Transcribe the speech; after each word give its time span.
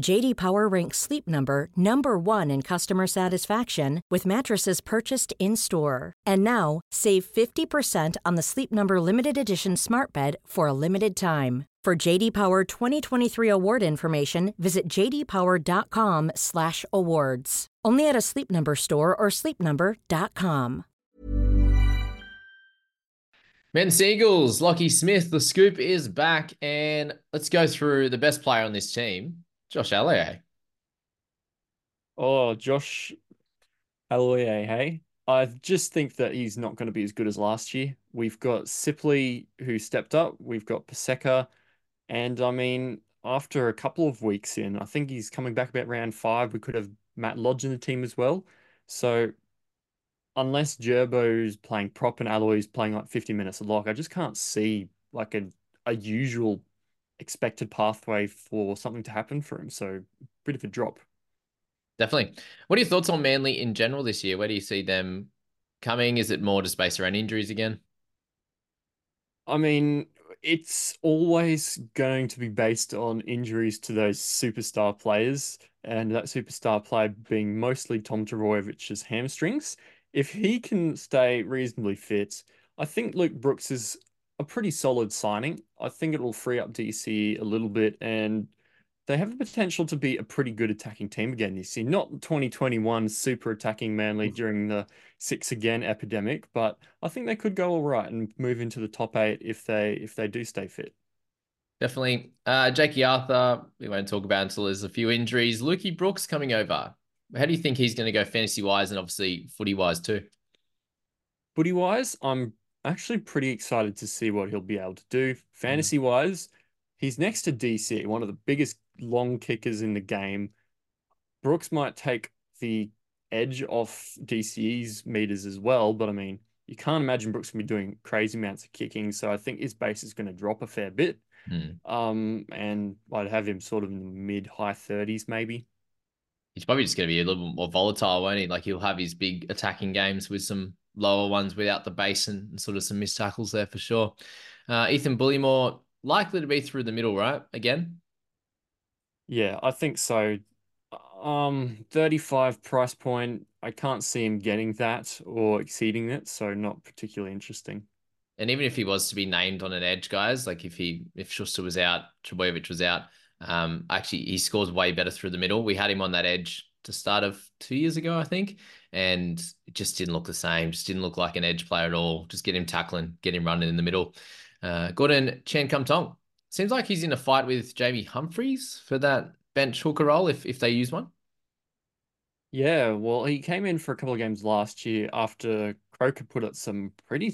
JD 0.00 0.36
Power 0.36 0.68
ranks 0.68 0.98
Sleep 0.98 1.28
Number 1.28 1.68
number 1.76 2.18
1 2.18 2.50
in 2.50 2.62
customer 2.62 3.06
satisfaction 3.06 4.00
with 4.10 4.26
mattresses 4.26 4.80
purchased 4.80 5.32
in-store. 5.38 6.14
And 6.26 6.42
now, 6.42 6.80
save 6.90 7.24
50% 7.24 8.16
on 8.24 8.34
the 8.34 8.42
Sleep 8.42 8.72
Number 8.72 9.00
limited 9.00 9.38
edition 9.38 9.76
Smart 9.76 10.12
Bed 10.12 10.34
for 10.46 10.66
a 10.66 10.72
limited 10.72 11.14
time. 11.14 11.66
For 11.84 11.94
JD 11.96 12.32
Power 12.32 12.64
2023 12.64 13.48
award 13.48 13.82
information, 13.82 14.54
visit 14.56 14.86
jdpower.com/awards. 14.88 17.66
Only 17.84 18.08
at 18.08 18.14
a 18.14 18.20
Sleep 18.20 18.52
Number 18.52 18.76
store 18.76 19.16
or 19.16 19.26
sleepnumber.com. 19.28 20.84
Men's 23.74 24.02
Eagles, 24.02 24.60
Lockie 24.60 24.90
Smith, 24.90 25.30
the 25.30 25.40
scoop 25.40 25.78
is 25.78 26.06
back, 26.06 26.52
and 26.60 27.14
let's 27.32 27.48
go 27.48 27.66
through 27.66 28.10
the 28.10 28.18
best 28.18 28.42
player 28.42 28.64
on 28.64 28.74
this 28.74 28.92
team, 28.92 29.41
Josh 29.72 29.90
Aloiai. 29.90 30.28
Eh? 30.28 30.36
Oh, 32.18 32.54
Josh 32.54 33.10
Aloiai, 34.10 34.66
hey? 34.66 35.00
I 35.26 35.46
just 35.46 35.94
think 35.94 36.16
that 36.16 36.34
he's 36.34 36.58
not 36.58 36.76
going 36.76 36.88
to 36.88 36.92
be 36.92 37.04
as 37.04 37.12
good 37.12 37.26
as 37.26 37.38
last 37.38 37.72
year. 37.72 37.96
We've 38.12 38.38
got 38.38 38.64
Sipley 38.64 39.46
who 39.64 39.78
stepped 39.78 40.14
up. 40.14 40.34
We've 40.38 40.66
got 40.66 40.86
Paseka. 40.86 41.48
And 42.10 42.38
I 42.42 42.50
mean, 42.50 43.00
after 43.24 43.68
a 43.68 43.72
couple 43.72 44.08
of 44.08 44.20
weeks 44.20 44.58
in, 44.58 44.78
I 44.78 44.84
think 44.84 45.08
he's 45.08 45.30
coming 45.30 45.54
back 45.54 45.70
about 45.70 45.88
round 45.88 46.14
five. 46.14 46.52
We 46.52 46.58
could 46.60 46.74
have 46.74 46.90
Matt 47.16 47.38
Lodge 47.38 47.64
in 47.64 47.70
the 47.70 47.78
team 47.78 48.04
as 48.04 48.14
well. 48.14 48.44
So 48.86 49.32
unless 50.36 50.76
Gerbo's 50.76 51.56
playing 51.56 51.90
prop 51.90 52.20
and 52.20 52.28
Alloy's 52.28 52.66
playing 52.66 52.94
like 52.94 53.08
50 53.08 53.32
minutes 53.32 53.60
a 53.60 53.64
lock, 53.64 53.88
I 53.88 53.94
just 53.94 54.10
can't 54.10 54.36
see 54.36 54.88
like 55.12 55.34
a, 55.34 55.46
a 55.86 55.94
usual 55.94 56.60
expected 57.22 57.70
pathway 57.70 58.26
for 58.26 58.76
something 58.76 59.04
to 59.04 59.10
happen 59.10 59.40
for 59.40 59.58
him. 59.58 59.70
So 59.70 60.02
bit 60.44 60.56
of 60.56 60.64
a 60.64 60.66
drop. 60.66 60.98
Definitely. 61.98 62.34
What 62.66 62.76
are 62.76 62.80
your 62.80 62.88
thoughts 62.88 63.08
on 63.08 63.22
Manly 63.22 63.60
in 63.60 63.74
general 63.74 64.02
this 64.02 64.24
year? 64.24 64.36
Where 64.36 64.48
do 64.48 64.54
you 64.54 64.60
see 64.60 64.82
them 64.82 65.28
coming? 65.80 66.18
Is 66.18 66.30
it 66.30 66.42
more 66.42 66.60
just 66.60 66.76
based 66.76 67.00
around 67.00 67.14
injuries 67.14 67.50
again? 67.50 67.80
I 69.46 69.56
mean, 69.56 70.06
it's 70.42 70.98
always 71.02 71.78
going 71.94 72.28
to 72.28 72.38
be 72.40 72.48
based 72.48 72.92
on 72.92 73.20
injuries 73.22 73.78
to 73.80 73.92
those 73.92 74.18
superstar 74.18 74.98
players, 74.98 75.58
and 75.84 76.14
that 76.14 76.24
superstar 76.24 76.84
player 76.84 77.08
being 77.08 77.58
mostly 77.58 78.00
Tom 78.00 78.24
Trbojevic's 78.24 79.02
hamstrings. 79.02 79.76
If 80.12 80.32
he 80.32 80.60
can 80.60 80.96
stay 80.96 81.42
reasonably 81.42 81.96
fit, 81.96 82.42
I 82.78 82.84
think 82.84 83.14
Luke 83.14 83.34
Brooks 83.34 83.70
is 83.70 83.96
a 84.42 84.46
pretty 84.46 84.70
solid 84.70 85.12
signing. 85.12 85.60
I 85.80 85.88
think 85.88 86.14
it 86.14 86.20
will 86.20 86.32
free 86.32 86.58
up 86.58 86.72
DC 86.72 87.40
a 87.40 87.44
little 87.44 87.68
bit, 87.68 87.96
and 88.00 88.46
they 89.06 89.16
have 89.16 89.30
the 89.30 89.44
potential 89.44 89.84
to 89.86 89.96
be 89.96 90.18
a 90.18 90.22
pretty 90.22 90.52
good 90.52 90.70
attacking 90.70 91.08
team 91.08 91.32
again 91.32 91.56
this 91.56 91.76
year. 91.76 91.84
Not 91.88 92.22
2021 92.22 93.08
super 93.08 93.50
attacking 93.50 93.96
Manly 93.96 94.30
Mm. 94.30 94.34
during 94.34 94.68
the 94.68 94.86
six 95.18 95.50
again 95.52 95.82
epidemic, 95.82 96.48
but 96.52 96.78
I 97.02 97.08
think 97.08 97.26
they 97.26 97.36
could 97.36 97.54
go 97.56 97.70
all 97.70 97.82
right 97.82 98.10
and 98.10 98.32
move 98.38 98.60
into 98.60 98.80
the 98.80 98.88
top 98.88 99.16
eight 99.16 99.38
if 99.42 99.64
they 99.64 99.94
if 99.94 100.14
they 100.14 100.28
do 100.28 100.44
stay 100.44 100.68
fit. 100.68 100.94
Definitely. 101.80 102.32
Uh, 102.46 102.70
Jakey 102.70 103.02
Arthur, 103.02 103.62
we 103.80 103.88
won't 103.88 104.06
talk 104.06 104.24
about 104.24 104.42
until 104.42 104.66
there's 104.66 104.84
a 104.84 104.88
few 104.88 105.10
injuries. 105.10 105.60
Lukey 105.60 105.96
Brooks 105.96 106.26
coming 106.28 106.52
over. 106.52 106.94
How 107.34 107.44
do 107.46 107.52
you 107.52 107.58
think 107.58 107.76
he's 107.76 107.94
going 107.96 108.06
to 108.06 108.12
go 108.12 108.24
fantasy 108.24 108.62
wise 108.62 108.92
and 108.92 109.00
obviously 109.00 109.48
footy 109.56 109.74
wise 109.74 110.00
too? 110.00 110.22
Footy 111.56 111.72
wise, 111.72 112.16
I'm 112.22 112.52
actually 112.84 113.18
pretty 113.18 113.50
excited 113.50 113.96
to 113.98 114.06
see 114.06 114.30
what 114.30 114.48
he'll 114.50 114.60
be 114.60 114.78
able 114.78 114.94
to 114.94 115.04
do. 115.10 115.34
Fantasy 115.52 115.98
wise, 115.98 116.48
he's 116.98 117.18
next 117.18 117.42
to 117.42 117.52
DC, 117.52 118.06
one 118.06 118.22
of 118.22 118.28
the 118.28 118.38
biggest 118.46 118.78
long 119.00 119.38
kickers 119.38 119.82
in 119.82 119.94
the 119.94 120.00
game. 120.00 120.50
Brooks 121.42 121.72
might 121.72 121.96
take 121.96 122.30
the 122.60 122.90
edge 123.30 123.62
off 123.68 124.16
DC's 124.24 125.06
meters 125.06 125.46
as 125.46 125.58
well, 125.58 125.92
but 125.92 126.08
I 126.08 126.12
mean, 126.12 126.38
you 126.66 126.76
can't 126.76 127.02
imagine 127.02 127.32
Brooks 127.32 127.50
gonna 127.50 127.64
be 127.64 127.68
doing 127.68 127.98
crazy 128.02 128.38
amounts 128.38 128.64
of 128.64 128.72
kicking, 128.72 129.12
so 129.12 129.32
I 129.32 129.36
think 129.36 129.60
his 129.60 129.74
base 129.74 130.02
is 130.04 130.14
going 130.14 130.28
to 130.28 130.32
drop 130.32 130.62
a 130.62 130.66
fair 130.66 130.90
bit. 130.90 131.18
Hmm. 131.48 131.70
Um, 131.84 132.44
and 132.52 132.96
I'd 133.12 133.28
have 133.28 133.48
him 133.48 133.60
sort 133.60 133.84
of 133.84 133.90
in 133.90 133.98
the 133.98 134.04
mid 134.04 134.46
high 134.46 134.72
30s, 134.72 135.28
maybe. 135.28 135.66
He's 136.54 136.64
probably 136.64 136.84
just 136.84 136.96
going 136.96 137.08
to 137.08 137.12
be 137.12 137.20
a 137.20 137.24
little 137.24 137.48
bit 137.48 137.56
more 137.56 137.68
volatile, 137.68 138.22
won't 138.22 138.38
he? 138.38 138.46
Like 138.46 138.64
he'll 138.64 138.78
have 138.78 138.98
his 138.98 139.14
big 139.14 139.46
attacking 139.50 139.92
games 139.92 140.30
with 140.30 140.42
some 140.42 140.74
lower 140.94 141.28
ones 141.28 141.56
without 141.56 141.84
the 141.84 141.90
base 141.90 142.28
and, 142.28 142.60
sort 142.60 142.76
of 142.76 142.82
some 142.82 142.98
missed 142.98 143.16
tackles 143.16 143.52
there 143.52 143.66
for 143.66 143.78
sure. 143.78 144.14
Uh, 144.68 144.88
Ethan 144.90 145.18
Bullemor 145.18 145.80
likely 146.02 146.40
to 146.40 146.46
be 146.46 146.60
through 146.60 146.84
the 146.84 146.92
middle, 146.92 147.16
right? 147.16 147.42
Again. 147.52 148.00
Yeah, 149.28 149.58
I 149.62 149.70
think 149.70 149.98
so. 149.98 150.38
Um, 151.22 151.84
35 151.90 152.62
price 152.62 152.94
point. 152.94 153.46
I 153.62 153.70
can't 153.70 154.02
see 154.02 154.24
him 154.24 154.38
getting 154.38 154.72
that 154.74 155.20
or 155.24 155.60
exceeding 155.60 156.10
it, 156.10 156.28
so 156.28 156.52
not 156.52 156.82
particularly 156.84 157.32
interesting. 157.32 157.84
And 158.38 158.50
even 158.50 158.64
if 158.64 158.74
he 158.74 158.84
was 158.84 159.08
to 159.08 159.14
be 159.14 159.26
named 159.26 159.62
on 159.62 159.72
an 159.72 159.82
edge, 159.82 160.08
guys, 160.08 160.46
like 160.46 160.64
if 160.64 160.76
he 160.76 161.04
if 161.14 161.30
Schuster 161.30 161.62
was 161.62 161.78
out, 161.78 162.02
Trbojevic 162.24 162.68
was 162.68 162.82
out, 162.82 163.02
um, 163.40 163.84
actually 163.88 164.24
he 164.24 164.38
scores 164.38 164.72
way 164.72 164.90
better 164.90 165.10
through 165.10 165.30
the 165.30 165.38
middle. 165.38 165.62
We 165.62 165.76
had 165.76 165.90
him 165.90 166.02
on 166.02 166.12
that 166.12 166.26
edge 166.26 166.68
to 166.84 166.92
start 166.92 167.24
of 167.24 167.40
two 167.60 167.76
years 167.76 167.96
ago, 167.96 168.18
I 168.18 168.24
think, 168.24 168.58
and 168.92 169.38
it 169.66 169.74
just 169.74 169.98
didn't 169.98 170.14
look 170.14 170.24
the 170.24 170.34
same. 170.34 170.70
Just 170.70 170.86
didn't 170.86 171.02
look 171.02 171.16
like 171.16 171.36
an 171.36 171.44
edge 171.44 171.68
player 171.68 171.86
at 171.86 171.94
all. 171.94 172.26
Just 172.26 172.44
get 172.44 172.56
him 172.56 172.66
tackling, 172.66 173.16
get 173.22 173.34
him 173.34 173.44
running 173.44 173.68
in 173.68 173.76
the 173.76 173.82
middle. 173.82 174.14
Uh, 174.62 174.92
Gordon 174.92 175.42
Chan 175.44 175.68
Kum 175.68 175.84
Tong 175.84 176.16
seems 176.50 176.70
like 176.70 176.86
he's 176.86 177.04
in 177.04 177.12
a 177.12 177.16
fight 177.16 177.46
with 177.46 177.74
Jamie 177.74 178.04
Humphreys 178.04 178.82
for 178.86 178.98
that 178.98 179.32
bench 179.54 179.82
hooker 179.82 180.06
role 180.06 180.28
if 180.28 180.46
if 180.46 180.58
they 180.58 180.70
use 180.70 180.92
one. 180.92 181.08
Yeah, 182.52 182.92
well, 182.92 183.24
he 183.24 183.38
came 183.38 183.64
in 183.64 183.78
for 183.78 183.92
a 183.92 183.96
couple 183.96 184.12
of 184.12 184.18
games 184.18 184.44
last 184.44 184.84
year 184.84 185.08
after 185.12 185.74
Croker 185.92 186.24
put 186.24 186.44
up 186.44 186.54
some 186.54 186.92
pretty 187.08 187.32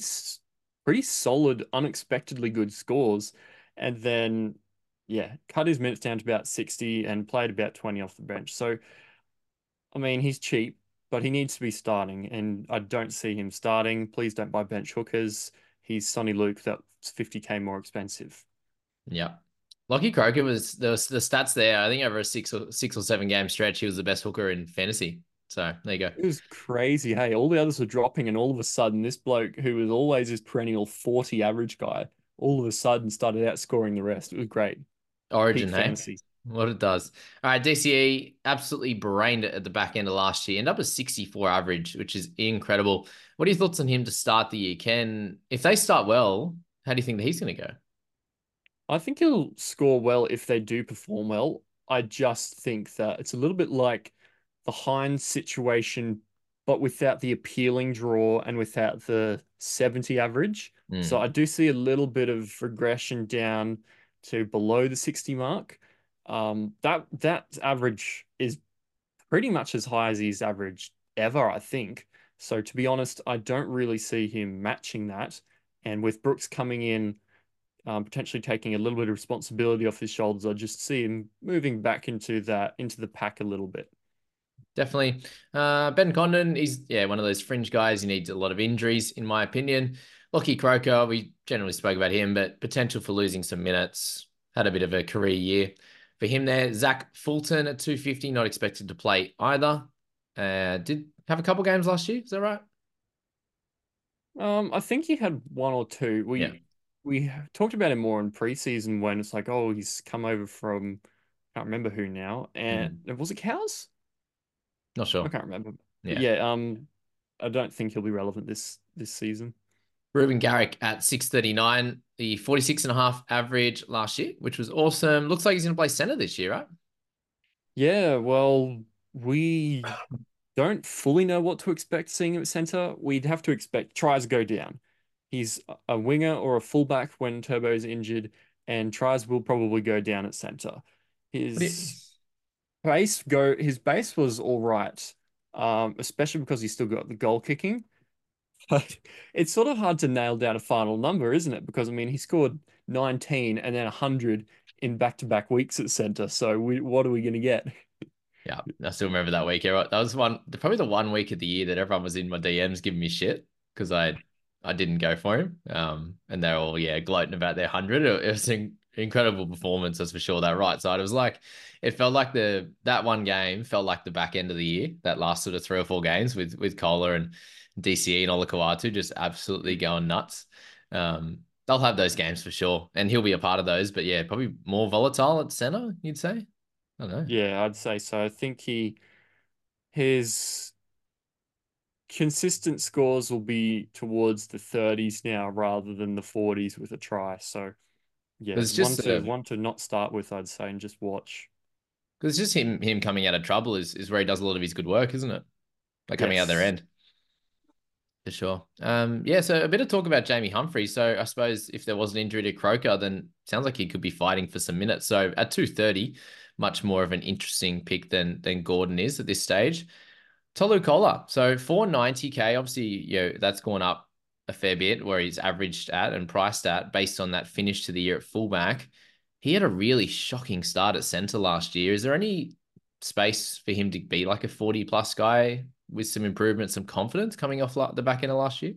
pretty 0.84 1.02
solid, 1.02 1.64
unexpectedly 1.72 2.50
good 2.50 2.72
scores, 2.72 3.32
and 3.76 4.00
then 4.00 4.54
yeah, 5.08 5.32
cut 5.48 5.66
his 5.66 5.80
minutes 5.80 6.00
down 6.00 6.18
to 6.18 6.24
about 6.24 6.46
60 6.46 7.06
and 7.06 7.26
played 7.26 7.50
about 7.50 7.74
20 7.74 8.00
off 8.02 8.16
the 8.16 8.22
bench. 8.22 8.54
So, 8.54 8.76
I 9.94 9.98
mean, 9.98 10.20
he's 10.20 10.38
cheap, 10.38 10.78
but 11.10 11.22
he 11.22 11.30
needs 11.30 11.54
to 11.54 11.60
be 11.60 11.70
starting, 11.70 12.26
and 12.26 12.66
I 12.68 12.78
don't 12.80 13.12
see 13.12 13.34
him 13.34 13.50
starting. 13.50 14.08
Please 14.08 14.34
don't 14.34 14.52
buy 14.52 14.64
bench 14.64 14.92
hookers. 14.92 15.50
He's 15.82 16.08
Sonny 16.08 16.32
Luke, 16.32 16.62
that's 16.62 16.82
50k 17.04 17.62
more 17.62 17.78
expensive. 17.78 18.44
Yeah. 19.08 19.34
Lockie 19.88 20.10
Croker 20.10 20.44
was 20.44 20.72
the 20.72 20.90
the 20.90 21.18
stats 21.18 21.54
there. 21.54 21.80
I 21.80 21.88
think 21.88 22.04
over 22.04 22.18
a 22.18 22.24
six 22.24 22.52
or 22.52 22.70
six 22.70 22.94
or 22.96 23.02
seven 23.02 23.26
game 23.26 23.48
stretch, 23.48 23.80
he 23.80 23.86
was 23.86 23.96
the 23.96 24.02
best 24.02 24.22
hooker 24.22 24.50
in 24.50 24.66
fantasy. 24.66 25.20
So 25.48 25.72
there 25.82 25.94
you 25.94 25.98
go. 25.98 26.10
It 26.18 26.26
was 26.26 26.42
crazy. 26.50 27.14
Hey, 27.14 27.34
all 27.34 27.48
the 27.48 27.58
others 27.58 27.80
were 27.80 27.86
dropping, 27.86 28.28
and 28.28 28.36
all 28.36 28.50
of 28.50 28.58
a 28.58 28.64
sudden, 28.64 29.00
this 29.00 29.16
bloke 29.16 29.56
who 29.56 29.76
was 29.76 29.90
always 29.90 30.28
this 30.28 30.42
perennial 30.42 30.84
40 30.84 31.42
average 31.42 31.78
guy 31.78 32.06
all 32.38 32.60
of 32.60 32.66
a 32.66 32.72
sudden 32.72 33.10
started 33.10 33.46
outscoring 33.46 33.94
the 33.94 34.02
rest. 34.02 34.32
It 34.32 34.38
was 34.38 34.46
great. 34.46 34.78
Origin, 35.30 35.68
Peak 35.68 35.76
hey? 35.76 35.82
fantasy. 35.82 36.18
What 36.48 36.68
it 36.68 36.78
does. 36.78 37.12
All 37.44 37.50
right, 37.50 37.62
DCE 37.62 38.34
absolutely 38.44 38.94
brained 38.94 39.44
it 39.44 39.54
at 39.54 39.64
the 39.64 39.70
back 39.70 39.96
end 39.96 40.08
of 40.08 40.14
last 40.14 40.48
year. 40.48 40.58
End 40.58 40.68
up 40.68 40.78
a 40.78 40.84
64 40.84 41.48
average, 41.48 41.94
which 41.94 42.16
is 42.16 42.30
incredible. 42.38 43.06
What 43.36 43.46
are 43.46 43.50
your 43.50 43.58
thoughts 43.58 43.80
on 43.80 43.88
him 43.88 44.04
to 44.04 44.10
start 44.10 44.50
the 44.50 44.58
year? 44.58 44.76
Ken, 44.76 45.38
if 45.50 45.62
they 45.62 45.76
start 45.76 46.06
well, 46.06 46.56
how 46.86 46.94
do 46.94 46.98
you 46.98 47.02
think 47.02 47.18
that 47.18 47.24
he's 47.24 47.40
going 47.40 47.54
to 47.54 47.62
go? 47.62 47.70
I 48.88 48.98
think 48.98 49.18
he'll 49.18 49.50
score 49.56 50.00
well 50.00 50.24
if 50.26 50.46
they 50.46 50.60
do 50.60 50.82
perform 50.82 51.28
well. 51.28 51.62
I 51.88 52.02
just 52.02 52.58
think 52.60 52.94
that 52.96 53.20
it's 53.20 53.34
a 53.34 53.36
little 53.36 53.56
bit 53.56 53.70
like 53.70 54.12
the 54.64 54.72
Hynes 54.72 55.20
situation, 55.20 56.20
but 56.66 56.80
without 56.80 57.20
the 57.20 57.32
appealing 57.32 57.92
draw 57.92 58.40
and 58.40 58.56
without 58.56 59.02
the 59.02 59.40
70 59.58 60.18
average. 60.18 60.72
Mm. 60.90 61.04
So 61.04 61.18
I 61.18 61.28
do 61.28 61.46
see 61.46 61.68
a 61.68 61.74
little 61.74 62.06
bit 62.06 62.28
of 62.28 62.54
regression 62.62 63.26
down 63.26 63.78
to 64.24 64.44
below 64.46 64.88
the 64.88 64.96
60 64.96 65.34
mark. 65.34 65.78
Um, 66.28 66.74
that 66.82 67.06
that 67.20 67.46
average 67.62 68.26
is 68.38 68.58
pretty 69.30 69.50
much 69.50 69.74
as 69.74 69.84
high 69.84 70.10
as 70.10 70.18
his 70.18 70.42
average 70.42 70.92
ever, 71.16 71.50
I 71.50 71.58
think. 71.58 72.06
So 72.38 72.60
to 72.60 72.76
be 72.76 72.86
honest, 72.86 73.20
I 73.26 73.38
don't 73.38 73.68
really 73.68 73.98
see 73.98 74.28
him 74.28 74.62
matching 74.62 75.08
that. 75.08 75.40
And 75.84 76.02
with 76.02 76.22
Brooks 76.22 76.46
coming 76.46 76.82
in, 76.82 77.16
um, 77.86 78.04
potentially 78.04 78.40
taking 78.40 78.74
a 78.74 78.78
little 78.78 78.96
bit 78.96 79.08
of 79.08 79.14
responsibility 79.14 79.86
off 79.86 79.98
his 79.98 80.10
shoulders, 80.10 80.46
I 80.46 80.52
just 80.52 80.84
see 80.84 81.02
him 81.02 81.30
moving 81.42 81.82
back 81.82 82.08
into 82.08 82.40
that 82.42 82.74
into 82.78 83.00
the 83.00 83.08
pack 83.08 83.40
a 83.40 83.44
little 83.44 83.66
bit. 83.66 83.88
Definitely. 84.76 85.22
Uh, 85.52 85.90
ben 85.90 86.12
Condon, 86.12 86.54
he's 86.54 86.82
yeah, 86.88 87.06
one 87.06 87.18
of 87.18 87.24
those 87.24 87.40
fringe 87.40 87.70
guys. 87.70 88.02
He 88.02 88.08
needs 88.08 88.30
a 88.30 88.34
lot 88.34 88.52
of 88.52 88.60
injuries, 88.60 89.12
in 89.12 89.26
my 89.26 89.42
opinion. 89.42 89.96
Lockie 90.32 90.56
Croker, 90.56 91.06
we 91.06 91.32
generally 91.46 91.72
spoke 91.72 91.96
about 91.96 92.12
him, 92.12 92.34
but 92.34 92.60
potential 92.60 93.00
for 93.00 93.12
losing 93.12 93.42
some 93.42 93.62
minutes. 93.62 94.28
Had 94.54 94.66
a 94.66 94.70
bit 94.70 94.82
of 94.82 94.92
a 94.92 95.02
career 95.02 95.34
year 95.34 95.70
for 96.20 96.26
him 96.26 96.44
there. 96.44 96.72
Zach 96.74 97.14
Fulton 97.14 97.66
at 97.66 97.78
250, 97.78 98.30
not 98.30 98.46
expected 98.46 98.88
to 98.88 98.94
play 98.94 99.34
either. 99.38 99.84
Uh, 100.36 100.78
did 100.78 101.06
have 101.26 101.38
a 101.38 101.42
couple 101.42 101.64
games 101.64 101.86
last 101.86 102.08
year. 102.08 102.22
Is 102.22 102.30
that 102.30 102.40
right? 102.40 102.60
Um, 104.38 104.70
I 104.72 104.80
think 104.80 105.04
he 105.04 105.16
had 105.16 105.40
one 105.52 105.72
or 105.72 105.86
two. 105.86 106.24
We 106.26 106.40
Yeah. 106.42 106.52
we 107.04 107.30
talked 107.54 107.74
about 107.74 107.90
him 107.92 107.98
more 107.98 108.20
in 108.20 108.30
preseason 108.30 109.00
when 109.00 109.18
it's 109.18 109.34
like, 109.34 109.48
oh, 109.48 109.72
he's 109.72 110.00
come 110.04 110.24
over 110.24 110.46
from 110.46 111.00
I 111.04 111.60
can't 111.60 111.66
remember 111.66 111.90
who 111.90 112.06
now. 112.08 112.50
And 112.54 113.00
was 113.16 113.30
it 113.30 113.36
Cows? 113.36 113.88
Not 114.96 115.08
sure. 115.08 115.24
I 115.24 115.28
can't 115.28 115.44
remember. 115.44 115.72
Yeah. 116.04 116.20
yeah, 116.20 116.52
um, 116.52 116.86
I 117.40 117.48
don't 117.48 117.72
think 117.74 117.92
he'll 117.92 118.02
be 118.02 118.10
relevant 118.10 118.46
this 118.46 118.78
this 118.96 119.12
season. 119.12 119.54
Reuben 120.14 120.38
Garrick 120.38 120.76
at 120.80 121.04
639, 121.04 122.00
the 122.16 122.36
46 122.38 122.84
and 122.84 122.92
a 122.92 122.94
half 122.94 123.22
average 123.28 123.84
last 123.88 124.18
year, 124.18 124.32
which 124.38 124.58
was 124.58 124.70
awesome. 124.70 125.28
Looks 125.28 125.44
like 125.44 125.54
he's 125.54 125.64
going 125.64 125.74
to 125.74 125.78
play 125.78 125.88
center 125.88 126.16
this 126.16 126.38
year, 126.38 126.50
right? 126.52 126.66
Yeah, 127.74 128.16
well, 128.16 128.82
we 129.12 129.84
don't 130.56 130.84
fully 130.84 131.24
know 131.24 131.40
what 131.40 131.60
to 131.60 131.70
expect 131.70 132.10
seeing 132.10 132.34
him 132.34 132.42
at 132.42 132.48
center. 132.48 132.94
We'd 132.98 133.24
have 133.24 133.42
to 133.42 133.52
expect 133.52 133.94
tries 133.94 134.26
go 134.26 134.42
down. 134.44 134.80
He's 135.30 135.60
a 135.88 135.98
winger 135.98 136.34
or 136.34 136.56
a 136.56 136.60
fullback 136.60 137.12
when 137.18 137.42
Turbo's 137.42 137.84
injured, 137.84 138.30
and 138.66 138.92
tries 138.92 139.28
will 139.28 139.40
probably 139.40 139.82
go 139.82 140.00
down 140.00 140.26
at 140.26 140.34
center. 140.34 140.70
What 140.70 140.82
do 141.32 141.38
you- 141.38 141.50
His 141.54 142.04
base 142.82 143.22
go 143.24 143.56
his 143.56 143.78
base 143.78 144.16
was 144.16 144.40
all 144.40 144.60
right, 144.60 145.14
um, 145.54 145.94
especially 145.98 146.40
because 146.40 146.60
he's 146.60 146.72
still 146.72 146.86
got 146.86 147.08
the 147.08 147.14
goal 147.14 147.40
kicking. 147.40 147.84
It's 149.34 149.52
sort 149.52 149.68
of 149.68 149.78
hard 149.78 150.00
to 150.00 150.08
nail 150.08 150.36
down 150.36 150.56
a 150.56 150.60
final 150.60 150.96
number, 150.96 151.32
isn't 151.32 151.52
it? 151.52 151.64
Because 151.64 151.88
I 151.88 151.92
mean, 151.92 152.08
he 152.08 152.16
scored 152.16 152.58
19 152.88 153.58
and 153.58 153.74
then 153.74 153.84
100 153.84 154.46
in 154.82 154.96
back-to-back 154.96 155.50
weeks 155.50 155.78
at 155.80 155.90
center. 155.90 156.28
So 156.28 156.58
we, 156.58 156.80
what 156.80 157.06
are 157.06 157.10
we 157.10 157.22
going 157.22 157.34
to 157.34 157.40
get? 157.40 157.66
Yeah, 158.46 158.60
I 158.82 158.90
still 158.90 159.08
remember 159.08 159.32
that 159.32 159.46
week. 159.46 159.62
That 159.62 159.92
was 159.92 160.16
one, 160.16 160.40
probably 160.58 160.78
the 160.78 160.84
one 160.86 161.12
week 161.12 161.32
of 161.32 161.38
the 161.38 161.46
year 161.46 161.66
that 161.66 161.78
everyone 161.78 162.02
was 162.02 162.16
in 162.16 162.28
my 162.28 162.38
DMs 162.38 162.82
giving 162.82 163.00
me 163.00 163.08
shit 163.08 163.46
because 163.74 163.92
I, 163.92 164.14
I 164.64 164.72
didn't 164.72 164.98
go 164.98 165.16
for 165.16 165.38
him. 165.38 165.58
Um, 165.68 166.14
and 166.28 166.42
they're 166.42 166.56
all 166.56 166.78
yeah 166.78 166.98
gloating 167.00 167.34
about 167.34 167.56
their 167.56 167.68
hundred. 167.68 168.02
It, 168.02 168.24
it 168.24 168.30
was 168.30 168.48
an 168.48 168.76
incredible 168.94 169.46
performance, 169.46 169.98
that's 169.98 170.12
for 170.12 170.18
sure. 170.18 170.40
That 170.40 170.56
right 170.56 170.80
side, 170.80 170.98
it 170.98 171.02
was 171.02 171.12
like, 171.12 171.40
it 171.82 171.92
felt 171.92 172.12
like 172.12 172.32
the 172.32 172.72
that 172.84 173.04
one 173.04 173.24
game 173.24 173.64
felt 173.64 173.84
like 173.84 174.04
the 174.04 174.10
back 174.10 174.34
end 174.34 174.50
of 174.50 174.56
the 174.56 174.64
year. 174.64 174.88
That 175.02 175.18
last 175.18 175.44
sort 175.44 175.54
of 175.54 175.64
three 175.64 175.78
or 175.78 175.84
four 175.84 176.00
games 176.00 176.34
with 176.34 176.54
with 176.58 176.76
Koula 176.76 177.14
and 177.14 177.34
DCE 177.80 178.24
and 178.24 178.32
Olakau'atu 178.32 178.92
just 178.92 179.12
absolutely 179.16 179.76
going 179.76 180.06
nuts. 180.06 180.46
Um, 180.92 181.40
they'll 181.66 181.78
have 181.78 181.96
those 181.96 182.14
games 182.14 182.42
for 182.42 182.50
sure, 182.50 182.88
and 182.94 183.10
he'll 183.10 183.22
be 183.22 183.32
a 183.32 183.38
part 183.38 183.60
of 183.60 183.66
those. 183.66 183.90
But 183.90 184.04
yeah, 184.04 184.22
probably 184.22 184.54
more 184.64 184.88
volatile 184.88 185.40
at 185.40 185.52
center. 185.52 185.94
You'd 186.02 186.18
say. 186.18 186.46
I 187.00 187.02
don't 187.06 187.10
know. 187.10 187.24
Yeah, 187.28 187.62
I'd 187.62 187.76
say 187.76 187.98
so. 187.98 188.22
I 188.24 188.28
think 188.28 188.60
he 188.60 188.96
his 189.92 190.72
consistent 192.08 192.80
scores 192.80 193.30
will 193.30 193.40
be 193.40 193.88
towards 193.92 194.46
the 194.46 194.58
30s 194.58 195.24
now 195.24 195.48
rather 195.48 195.94
than 195.94 196.14
the 196.14 196.22
40s 196.22 196.78
with 196.78 196.92
a 196.92 196.96
try. 196.96 197.36
So 197.40 197.72
yeah, 198.40 198.56
It's 198.56 198.72
just 198.72 198.98
one 198.98 199.06
to 199.06 199.16
a- 199.18 199.22
one 199.22 199.42
to 199.44 199.56
not 199.56 199.80
start 199.80 200.12
with, 200.12 200.32
I'd 200.32 200.48
say, 200.48 200.70
and 200.70 200.80
just 200.80 201.00
watch. 201.00 201.48
Because 202.20 202.38
it's 202.38 202.52
just 202.52 202.56
him 202.56 202.80
him 202.80 203.00
coming 203.00 203.26
out 203.26 203.34
of 203.34 203.42
trouble 203.42 203.76
is, 203.76 203.94
is 203.94 204.10
where 204.10 204.20
he 204.20 204.26
does 204.26 204.40
a 204.40 204.46
lot 204.46 204.56
of 204.56 204.62
his 204.62 204.74
good 204.74 204.86
work, 204.86 205.14
isn't 205.14 205.30
it? 205.30 205.42
Like 206.08 206.18
coming 206.18 206.38
out 206.38 206.48
their 206.48 206.62
end. 206.62 206.82
For 208.28 208.32
sure. 208.32 208.62
Um, 208.82 209.22
yeah, 209.24 209.40
so 209.40 209.58
a 209.62 209.68
bit 209.68 209.80
of 209.80 209.88
talk 209.88 210.06
about 210.06 210.26
Jamie 210.26 210.50
Humphrey. 210.50 210.86
So 210.86 211.16
I 211.18 211.24
suppose 211.24 211.70
if 211.72 211.86
there 211.86 211.96
was 211.96 212.12
an 212.12 212.18
injury 212.18 212.42
to 212.42 212.52
Croker, 212.52 212.98
then 212.98 213.30
sounds 213.46 213.64
like 213.64 213.78
he 213.78 213.86
could 213.86 214.02
be 214.02 214.10
fighting 214.10 214.46
for 214.46 214.58
some 214.58 214.78
minutes. 214.78 215.06
So 215.06 215.32
at 215.38 215.50
230, 215.50 216.14
much 216.58 216.84
more 216.84 217.02
of 217.02 217.12
an 217.12 217.22
interesting 217.22 217.86
pick 217.86 218.10
than 218.10 218.42
than 218.42 218.64
Gordon 218.64 218.98
is 218.98 219.18
at 219.18 219.24
this 219.24 219.42
stage. 219.42 219.86
Tolu 220.54 220.78
Koula. 220.80 221.24
So 221.28 221.54
490k, 221.54 222.58
obviously, 222.58 222.84
you 222.84 223.18
know, 223.18 223.32
that's 223.40 223.62
gone 223.62 223.80
up 223.80 224.06
a 224.46 224.52
fair 224.52 224.76
bit 224.76 225.02
where 225.02 225.20
he's 225.20 225.38
averaged 225.38 225.88
at 225.88 226.12
and 226.12 226.28
priced 226.28 226.66
at 226.66 226.92
based 226.92 227.20
on 227.20 227.30
that 227.30 227.48
finish 227.48 227.86
to 227.86 227.92
the 227.92 228.02
year 228.02 228.18
at 228.18 228.24
fullback. 228.24 228.90
He 229.40 229.54
had 229.54 229.62
a 229.62 229.68
really 229.68 230.06
shocking 230.06 230.62
start 230.62 230.96
at 230.96 231.04
center 231.04 231.38
last 231.38 231.74
year. 231.74 231.94
Is 231.94 232.02
there 232.02 232.12
any 232.12 232.58
space 233.00 233.56
for 233.64 233.72
him 233.72 233.90
to 233.92 234.00
be 234.00 234.26
like 234.26 234.44
a 234.44 234.48
40 234.48 234.84
plus 234.84 235.14
guy 235.14 235.64
with 235.90 236.06
some 236.06 236.24
improvement, 236.24 236.70
some 236.70 236.84
confidence 236.84 237.36
coming 237.36 237.62
off 237.62 237.74
the 237.94 238.02
back 238.02 238.22
end 238.22 238.32
of 238.32 238.38
last 238.38 238.62
year? 238.62 238.74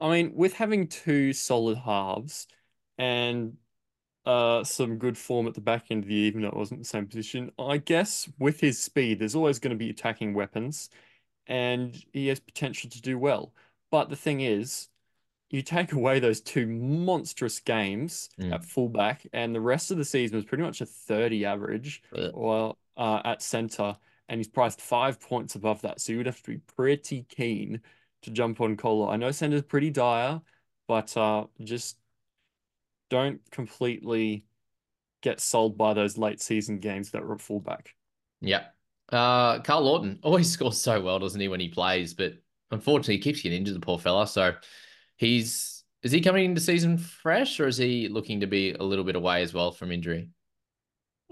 I 0.00 0.10
mean, 0.10 0.32
with 0.34 0.54
having 0.54 0.88
two 0.88 1.32
solid 1.32 1.78
halves 1.78 2.46
and 2.98 3.56
uh 4.24 4.62
some 4.62 4.98
good 4.98 5.18
form 5.18 5.48
at 5.48 5.54
the 5.54 5.60
back 5.60 5.86
end 5.90 6.04
of 6.04 6.08
the 6.08 6.14
year, 6.14 6.26
even 6.26 6.42
though 6.42 6.48
it 6.48 6.56
wasn't 6.56 6.80
the 6.80 6.86
same 6.86 7.06
position, 7.06 7.50
I 7.58 7.78
guess 7.78 8.28
with 8.38 8.60
his 8.60 8.80
speed, 8.80 9.18
there's 9.18 9.34
always 9.34 9.58
going 9.58 9.70
to 9.72 9.76
be 9.76 9.90
attacking 9.90 10.34
weapons, 10.34 10.90
and 11.46 11.96
he 12.12 12.28
has 12.28 12.40
potential 12.40 12.90
to 12.90 13.00
do 13.02 13.18
well. 13.18 13.52
But 13.90 14.08
the 14.10 14.16
thing 14.16 14.40
is, 14.40 14.88
you 15.50 15.60
take 15.62 15.92
away 15.92 16.18
those 16.18 16.40
two 16.40 16.66
monstrous 16.66 17.60
games 17.60 18.28
Mm. 18.40 18.54
at 18.54 18.64
fullback, 18.64 19.26
and 19.32 19.54
the 19.54 19.60
rest 19.60 19.90
of 19.90 19.98
the 19.98 20.04
season 20.04 20.36
was 20.36 20.44
pretty 20.46 20.64
much 20.64 20.80
a 20.80 20.86
30 20.86 21.44
average, 21.44 22.02
or 22.32 22.76
uh, 22.96 23.20
at 23.24 23.42
center, 23.42 23.96
and 24.32 24.38
he's 24.38 24.48
priced 24.48 24.80
five 24.80 25.20
points 25.20 25.56
above 25.56 25.82
that. 25.82 26.00
So 26.00 26.10
you 26.10 26.16
would 26.16 26.26
have 26.26 26.40
to 26.40 26.52
be 26.52 26.56
pretty 26.74 27.26
keen 27.28 27.82
to 28.22 28.30
jump 28.30 28.62
on 28.62 28.78
Koula. 28.78 29.08
I 29.08 29.16
know 29.16 29.30
center's 29.30 29.60
pretty 29.60 29.90
dire, 29.90 30.40
but 30.88 31.14
uh, 31.18 31.44
just 31.62 31.98
don't 33.10 33.42
completely 33.50 34.46
get 35.20 35.38
sold 35.38 35.76
by 35.76 35.92
those 35.92 36.16
late 36.16 36.40
season 36.40 36.78
games 36.78 37.10
that 37.10 37.22
were 37.22 37.36
fullback. 37.36 37.94
Yeah. 38.40 38.68
Uh, 39.10 39.58
Carl 39.58 39.82
Lawton 39.82 40.18
always 40.22 40.50
scores 40.52 40.80
so 40.80 40.98
well, 41.02 41.18
doesn't 41.18 41.38
he, 41.38 41.48
when 41.48 41.60
he 41.60 41.68
plays? 41.68 42.14
But 42.14 42.32
unfortunately, 42.70 43.16
he 43.16 43.20
keeps 43.20 43.42
getting 43.42 43.58
injured, 43.58 43.76
the 43.76 43.80
poor 43.80 43.98
fella. 43.98 44.26
So 44.26 44.54
he's 45.16 45.84
is 46.02 46.10
he 46.10 46.22
coming 46.22 46.46
into 46.46 46.60
season 46.62 46.96
fresh, 46.96 47.60
or 47.60 47.66
is 47.66 47.76
he 47.76 48.08
looking 48.08 48.40
to 48.40 48.46
be 48.46 48.72
a 48.72 48.82
little 48.82 49.04
bit 49.04 49.14
away 49.14 49.42
as 49.42 49.52
well 49.52 49.72
from 49.72 49.92
injury? 49.92 50.30